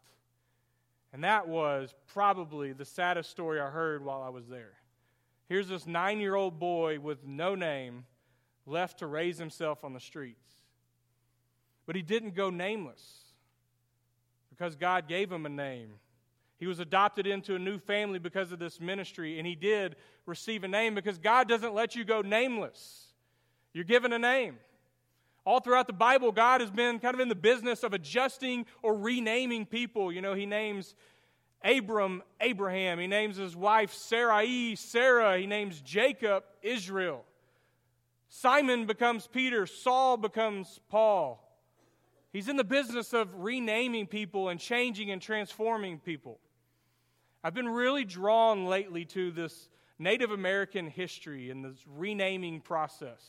And 1.14 1.24
that 1.24 1.48
was 1.48 1.94
probably 2.08 2.74
the 2.74 2.84
saddest 2.84 3.30
story 3.30 3.62
I 3.62 3.70
heard 3.70 4.04
while 4.04 4.24
I 4.24 4.30
was 4.30 4.48
there. 4.48 4.74
Here's 5.48 5.68
this 5.68 5.88
nine 5.88 6.20
year 6.20 6.36
old 6.36 6.60
boy 6.60 7.00
with 7.00 7.26
no 7.26 7.56
name 7.56 8.06
left 8.66 9.00
to 9.00 9.08
raise 9.08 9.38
himself 9.38 9.84
on 9.84 9.94
the 9.94 10.00
streets. 10.00 10.48
But 11.86 11.96
he 11.96 12.02
didn't 12.02 12.36
go 12.36 12.50
nameless 12.50 13.02
because 14.50 14.76
God 14.76 15.08
gave 15.08 15.32
him 15.32 15.46
a 15.46 15.50
name. 15.50 15.92
He 16.58 16.68
was 16.68 16.80
adopted 16.80 17.28
into 17.28 17.56
a 17.56 17.60
new 17.60 17.78
family 17.78 18.20
because 18.20 18.52
of 18.52 18.60
this 18.60 18.82
ministry, 18.82 19.38
and 19.38 19.48
he 19.48 19.56
did 19.56 19.96
receive 20.26 20.64
a 20.64 20.68
name 20.68 20.96
because 20.96 21.18
God 21.18 21.48
doesn't 21.48 21.74
let 21.74 21.96
you 21.96 22.04
go 22.04 22.22
nameless. 22.22 23.08
You're 23.74 23.84
given 23.84 24.12
a 24.12 24.20
name. 24.20 24.58
All 25.46 25.60
throughout 25.60 25.88
the 25.88 25.94
Bible, 25.94 26.32
God 26.32 26.60
has 26.60 26.72
been 26.72 27.00
kind 27.00 27.14
of 27.14 27.22
in 27.22 27.30
the 27.30 27.36
business 27.36 27.84
of 27.84 27.94
adjusting 27.94 28.66
or 28.82 28.98
renaming 28.98 29.66
people. 29.66 30.12
You 30.12 30.22
know, 30.22 30.34
He 30.34 30.46
names 30.46 30.96
Abram, 31.64 32.24
Abraham. 32.40 33.00
He 33.00 33.08
names 33.08 33.38
his 33.38 33.56
wife 33.56 33.94
Sarai, 33.94 34.76
Sarah. 34.76 35.38
He 35.38 35.48
names 35.48 35.82
Jacob, 35.82 36.44
Israel. 36.62 37.26
Simon 38.30 38.86
becomes 38.86 39.28
Peter. 39.28 39.66
Saul 39.66 40.18
becomes 40.18 40.80
Paul. 40.90 41.44
He's 42.32 42.50
in 42.50 42.58
the 42.58 42.64
business 42.64 43.14
of 43.14 43.34
renaming 43.36 44.06
people 44.06 44.50
and 44.50 44.60
changing 44.60 45.12
and 45.12 45.22
transforming 45.22 46.00
people. 46.00 46.40
I've 47.44 47.54
been 47.54 47.70
really 47.70 48.06
drawn 48.06 48.66
lately 48.66 49.06
to 49.06 49.32
this 49.32 49.70
Native 49.98 50.32
American 50.32 50.88
history 50.88 51.50
and 51.50 51.64
this 51.64 51.84
renaming 51.88 52.62
process. 52.62 53.22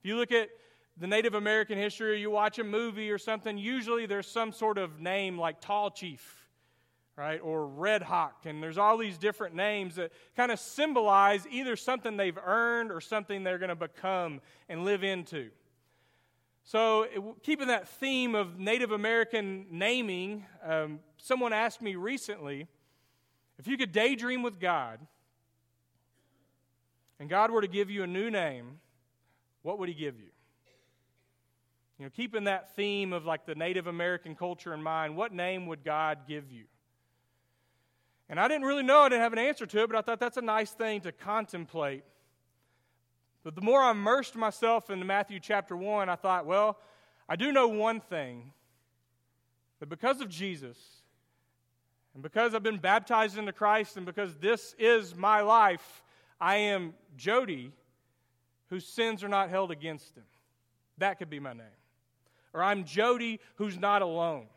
If 0.00 0.08
you 0.08 0.16
look 0.16 0.32
at 0.32 0.48
the 0.96 1.06
Native 1.06 1.34
American 1.34 1.76
history 1.76 2.12
or 2.12 2.14
you 2.14 2.30
watch 2.30 2.58
a 2.58 2.64
movie 2.64 3.10
or 3.10 3.18
something, 3.18 3.58
usually 3.58 4.06
there's 4.06 4.26
some 4.26 4.52
sort 4.52 4.78
of 4.78 5.00
name 5.00 5.38
like 5.38 5.60
Tall 5.60 5.90
Chief 5.90 6.37
right? 7.18 7.40
Or 7.42 7.66
Red 7.66 8.02
Hawk. 8.02 8.46
And 8.46 8.62
there's 8.62 8.78
all 8.78 8.96
these 8.96 9.18
different 9.18 9.56
names 9.56 9.96
that 9.96 10.12
kind 10.36 10.52
of 10.52 10.60
symbolize 10.60 11.46
either 11.50 11.74
something 11.74 12.16
they've 12.16 12.38
earned 12.38 12.92
or 12.92 13.00
something 13.00 13.42
they're 13.42 13.58
going 13.58 13.70
to 13.70 13.74
become 13.74 14.40
and 14.68 14.84
live 14.84 15.02
into. 15.02 15.50
So, 16.62 17.34
keeping 17.42 17.68
that 17.68 17.88
theme 17.88 18.34
of 18.34 18.58
Native 18.58 18.92
American 18.92 19.66
naming, 19.70 20.44
um, 20.62 21.00
someone 21.16 21.52
asked 21.52 21.82
me 21.82 21.96
recently 21.96 22.68
if 23.58 23.66
you 23.66 23.76
could 23.76 23.90
daydream 23.90 24.42
with 24.42 24.60
God 24.60 25.00
and 27.18 27.28
God 27.28 27.50
were 27.50 27.62
to 27.62 27.68
give 27.68 27.90
you 27.90 28.04
a 28.04 28.06
new 28.06 28.30
name, 28.30 28.78
what 29.62 29.78
would 29.78 29.88
He 29.88 29.94
give 29.94 30.20
you? 30.20 30.28
You 31.98 32.04
know, 32.04 32.10
keeping 32.14 32.44
that 32.44 32.76
theme 32.76 33.12
of 33.12 33.24
like 33.24 33.44
the 33.44 33.56
Native 33.56 33.88
American 33.88 34.36
culture 34.36 34.72
in 34.72 34.82
mind, 34.82 35.16
what 35.16 35.32
name 35.32 35.66
would 35.66 35.82
God 35.82 36.18
give 36.28 36.52
you? 36.52 36.66
And 38.28 38.38
I 38.38 38.46
didn't 38.48 38.66
really 38.66 38.82
know, 38.82 39.00
I 39.00 39.08
didn't 39.08 39.22
have 39.22 39.32
an 39.32 39.38
answer 39.38 39.66
to 39.66 39.82
it, 39.82 39.86
but 39.88 39.96
I 39.96 40.02
thought 40.02 40.20
that's 40.20 40.36
a 40.36 40.42
nice 40.42 40.70
thing 40.70 41.00
to 41.02 41.12
contemplate. 41.12 42.04
But 43.42 43.54
the 43.54 43.62
more 43.62 43.80
I 43.80 43.92
immersed 43.92 44.36
myself 44.36 44.90
into 44.90 45.06
Matthew 45.06 45.40
chapter 45.40 45.76
1, 45.76 46.08
I 46.08 46.16
thought, 46.16 46.44
well, 46.44 46.78
I 47.28 47.36
do 47.36 47.52
know 47.52 47.68
one 47.68 48.00
thing 48.00 48.52
that 49.80 49.88
because 49.88 50.20
of 50.20 50.28
Jesus, 50.28 50.76
and 52.12 52.22
because 52.22 52.54
I've 52.54 52.62
been 52.62 52.78
baptized 52.78 53.38
into 53.38 53.52
Christ, 53.52 53.96
and 53.96 54.04
because 54.04 54.34
this 54.36 54.74
is 54.78 55.14
my 55.14 55.40
life, 55.40 56.02
I 56.40 56.56
am 56.56 56.94
Jody, 57.16 57.72
whose 58.68 58.86
sins 58.86 59.24
are 59.24 59.28
not 59.28 59.48
held 59.48 59.70
against 59.70 60.16
him. 60.16 60.24
That 60.98 61.18
could 61.18 61.30
be 61.30 61.40
my 61.40 61.52
name. 61.52 61.66
Or 62.52 62.62
I'm 62.62 62.84
Jody, 62.84 63.40
who's 63.54 63.78
not 63.78 64.02
alone 64.02 64.48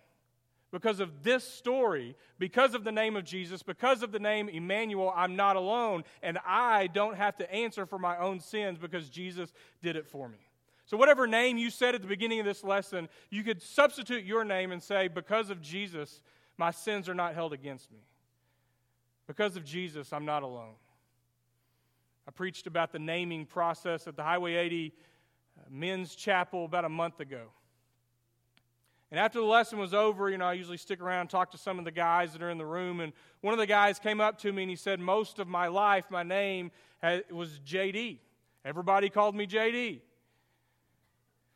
because 0.71 0.99
of 0.99 1.23
this 1.23 1.43
story, 1.43 2.15
because 2.39 2.73
of 2.73 2.83
the 2.83 2.91
name 2.91 3.17
of 3.17 3.25
Jesus, 3.25 3.61
because 3.61 4.03
of 4.03 4.11
the 4.11 4.19
name 4.19 4.47
Emmanuel, 4.47 5.13
I'm 5.15 5.35
not 5.35 5.57
alone, 5.57 6.03
and 6.23 6.39
I 6.45 6.87
don't 6.87 7.17
have 7.17 7.35
to 7.37 7.53
answer 7.53 7.85
for 7.85 7.99
my 7.99 8.17
own 8.17 8.39
sins 8.39 8.79
because 8.79 9.09
Jesus 9.09 9.51
did 9.81 9.95
it 9.95 10.07
for 10.07 10.29
me. 10.29 10.37
So, 10.85 10.97
whatever 10.97 11.27
name 11.27 11.57
you 11.57 11.69
said 11.69 11.95
at 11.95 12.01
the 12.01 12.07
beginning 12.07 12.39
of 12.39 12.45
this 12.45 12.63
lesson, 12.63 13.09
you 13.29 13.43
could 13.43 13.61
substitute 13.61 14.23
your 14.23 14.43
name 14.43 14.71
and 14.71 14.81
say, 14.81 15.07
Because 15.07 15.49
of 15.49 15.61
Jesus, 15.61 16.21
my 16.57 16.71
sins 16.71 17.07
are 17.07 17.13
not 17.13 17.33
held 17.33 17.53
against 17.53 17.91
me. 17.91 17.99
Because 19.27 19.55
of 19.55 19.63
Jesus, 19.63 20.11
I'm 20.11 20.25
not 20.25 20.43
alone. 20.43 20.73
I 22.27 22.31
preached 22.31 22.67
about 22.67 22.91
the 22.91 22.99
naming 22.99 23.45
process 23.45 24.07
at 24.07 24.15
the 24.15 24.23
Highway 24.23 24.55
80 24.55 24.93
uh, 25.57 25.61
Men's 25.69 26.15
Chapel 26.15 26.65
about 26.65 26.85
a 26.85 26.89
month 26.89 27.19
ago. 27.19 27.47
And 29.11 29.19
after 29.19 29.39
the 29.39 29.45
lesson 29.45 29.77
was 29.77 29.93
over, 29.93 30.29
you 30.29 30.37
know, 30.37 30.45
I 30.45 30.53
usually 30.53 30.77
stick 30.77 31.01
around 31.01 31.21
and 31.21 31.29
talk 31.29 31.51
to 31.51 31.57
some 31.57 31.77
of 31.77 31.83
the 31.83 31.91
guys 31.91 32.31
that 32.31 32.41
are 32.41 32.49
in 32.49 32.57
the 32.57 32.65
room. 32.65 33.01
And 33.01 33.11
one 33.41 33.53
of 33.53 33.59
the 33.59 33.67
guys 33.67 33.99
came 33.99 34.21
up 34.21 34.37
to 34.39 34.53
me 34.53 34.63
and 34.63 34.69
he 34.69 34.77
said, 34.77 35.01
Most 35.01 35.37
of 35.37 35.49
my 35.49 35.67
life, 35.67 36.05
my 36.09 36.23
name 36.23 36.71
was 37.29 37.59
JD. 37.65 38.19
Everybody 38.63 39.09
called 39.09 39.35
me 39.35 39.47
JD. 39.47 39.99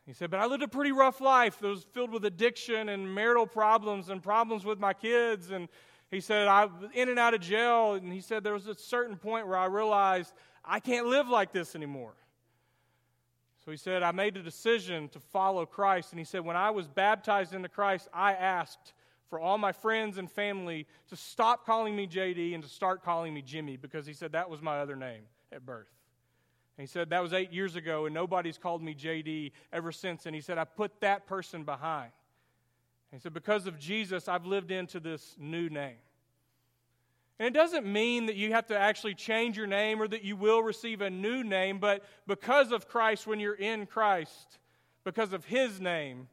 He 0.06 0.14
said, 0.14 0.30
But 0.30 0.42
I 0.42 0.48
lived 0.48 0.64
a 0.64 0.68
pretty 0.68 0.92
rough 0.92 1.22
life 1.22 1.60
that 1.60 1.68
was 1.68 1.86
filled 1.94 2.12
with 2.12 2.26
addiction 2.26 2.90
and 2.90 3.16
marital 3.16 3.48
problems 3.48 4.10
and 4.10 4.22
problems 4.22 4.66
with 4.66 4.80
my 4.80 4.94
kids. 4.94 5.52
And 5.52 5.70
he 6.12 6.20
said, 6.20 6.50
I 6.50 6.66
was 6.66 6.90
in 6.94 7.08
and 7.08 7.18
out 7.18 7.34
of 7.34 7.40
jail. 7.40 7.94
And 7.94 8.12
he 8.12 8.20
said, 8.20 8.44
There 8.44 8.54
was 8.54 8.68
a 8.68 8.76
certain 8.76 9.16
point 9.16 9.48
where 9.48 9.58
I 9.58 9.66
realized 9.66 10.34
I 10.66 10.82
can't 10.82 11.08
live 11.08 11.30
like 11.30 11.54
this 11.54 11.74
anymore. 11.74 12.14
So 13.66 13.72
he 13.72 13.78
said, 13.78 14.04
I 14.04 14.12
made 14.12 14.38
a 14.38 14.44
decision 14.44 15.10
to 15.10 15.20
follow 15.20 15.66
Christ. 15.66 16.12
And 16.12 16.20
he 16.20 16.26
said, 16.26 16.46
when 16.46 16.56
I 16.56 16.70
was 16.70 16.88
baptized 16.88 17.54
into 17.54 17.68
Christ, 17.68 18.08
I 18.14 18.34
asked 18.34 18.94
for 19.28 19.40
all 19.40 19.58
my 19.58 19.72
friends 19.72 20.20
and 20.20 20.32
family 20.32 20.86
to 21.10 21.16
stop 21.16 21.66
calling 21.66 21.96
me 21.96 22.06
JD 22.06 22.54
and 22.54 22.64
to 22.64 22.70
start 22.70 23.04
calling 23.04 23.34
me 23.34 23.42
Jimmy 23.42 23.76
because 23.76 24.06
he 24.06 24.14
said 24.14 24.34
that 24.34 24.52
was 24.52 24.62
my 24.62 24.78
other 24.80 24.96
name 24.96 25.24
at 25.52 25.66
birth. 25.66 25.90
And 26.78 26.88
he 26.88 26.92
said, 26.92 27.10
that 27.10 27.24
was 27.24 27.34
eight 27.34 27.52
years 27.52 27.76
ago, 27.76 28.06
and 28.06 28.14
nobody's 28.14 28.58
called 28.58 28.84
me 28.84 28.94
JD 28.94 29.52
ever 29.74 29.92
since. 29.92 30.28
And 30.28 30.36
he 30.36 30.42
said, 30.42 30.60
I 30.60 30.66
put 30.66 31.00
that 31.02 31.26
person 31.26 31.64
behind. 31.64 32.12
And 33.12 33.20
he 33.20 33.24
said, 33.24 33.34
because 33.34 33.66
of 33.66 33.80
Jesus, 33.80 34.28
I've 34.28 34.46
lived 34.46 34.72
into 34.72 35.00
this 35.00 35.36
new 35.40 35.70
name. 35.70 35.96
And 37.38 37.48
it 37.48 37.54
doesn't 37.54 37.86
mean 37.86 38.28
that 38.28 38.36
you 38.36 38.54
have 38.54 38.68
to 38.68 38.78
actually 38.78 39.14
change 39.14 39.58
your 39.58 39.68
name 39.68 40.02
or 40.02 40.08
that 40.08 40.24
you 40.24 40.38
will 40.38 40.64
receive 40.64 41.02
a 41.02 41.10
new 41.10 41.44
name, 41.44 41.80
but 41.80 42.04
because 42.28 42.72
of 42.72 42.88
Christ, 42.88 43.28
when 43.28 43.40
you're 43.40 43.54
in 43.54 43.86
Christ, 43.86 44.58
because 45.04 45.34
of 45.34 45.44
His 45.44 45.82
name, 45.82 46.30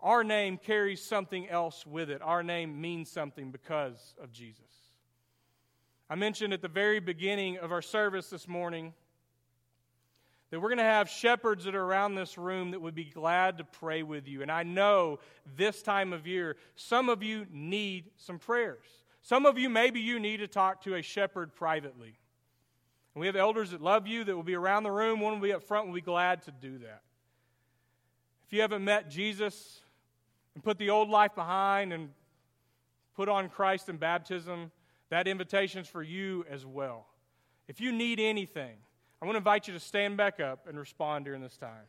our 0.00 0.24
name 0.24 0.58
carries 0.58 1.02
something 1.02 1.48
else 1.48 1.86
with 1.86 2.10
it. 2.10 2.20
Our 2.22 2.42
name 2.42 2.80
means 2.80 3.10
something 3.10 3.50
because 3.50 4.14
of 4.20 4.32
Jesus. 4.32 4.62
I 6.10 6.14
mentioned 6.14 6.52
at 6.52 6.62
the 6.62 6.68
very 6.68 7.00
beginning 7.00 7.58
of 7.58 7.70
our 7.70 7.82
service 7.82 8.30
this 8.30 8.48
morning 8.48 8.94
that 10.50 10.60
we're 10.60 10.68
going 10.68 10.78
to 10.78 10.84
have 10.84 11.08
shepherds 11.08 11.64
that 11.64 11.74
are 11.74 11.84
around 11.84 12.14
this 12.14 12.38
room 12.38 12.70
that 12.70 12.80
would 12.80 12.94
be 12.94 13.04
glad 13.04 13.58
to 13.58 13.64
pray 13.64 14.02
with 14.02 14.26
you. 14.26 14.40
And 14.42 14.50
I 14.50 14.62
know 14.62 15.18
this 15.56 15.82
time 15.82 16.12
of 16.12 16.26
year, 16.26 16.56
some 16.74 17.08
of 17.08 17.22
you 17.22 17.46
need 17.50 18.10
some 18.16 18.38
prayers. 18.38 18.86
Some 19.28 19.44
of 19.44 19.58
you, 19.58 19.68
maybe 19.68 20.00
you 20.00 20.18
need 20.18 20.38
to 20.38 20.48
talk 20.48 20.80
to 20.84 20.94
a 20.94 21.02
shepherd 21.02 21.54
privately. 21.54 22.16
And 23.14 23.20
we 23.20 23.26
have 23.26 23.36
elders 23.36 23.72
that 23.72 23.82
love 23.82 24.06
you 24.06 24.24
that 24.24 24.34
will 24.34 24.42
be 24.42 24.54
around 24.54 24.84
the 24.84 24.90
room. 24.90 25.20
One 25.20 25.34
will 25.34 25.46
be 25.46 25.52
up 25.52 25.62
front. 25.62 25.84
We'll 25.84 25.96
be 25.96 26.00
glad 26.00 26.40
to 26.44 26.50
do 26.50 26.78
that. 26.78 27.02
If 28.46 28.54
you 28.54 28.62
haven't 28.62 28.82
met 28.82 29.10
Jesus 29.10 29.80
and 30.54 30.64
put 30.64 30.78
the 30.78 30.88
old 30.88 31.10
life 31.10 31.34
behind 31.34 31.92
and 31.92 32.08
put 33.16 33.28
on 33.28 33.50
Christ 33.50 33.90
in 33.90 33.98
baptism, 33.98 34.70
that 35.10 35.28
invitation 35.28 35.82
is 35.82 35.88
for 35.88 36.02
you 36.02 36.46
as 36.48 36.64
well. 36.64 37.06
If 37.68 37.82
you 37.82 37.92
need 37.92 38.20
anything, 38.20 38.76
I 39.20 39.26
want 39.26 39.34
to 39.34 39.40
invite 39.40 39.68
you 39.68 39.74
to 39.74 39.80
stand 39.80 40.16
back 40.16 40.40
up 40.40 40.66
and 40.66 40.78
respond 40.78 41.26
during 41.26 41.42
this 41.42 41.58
time. 41.58 41.84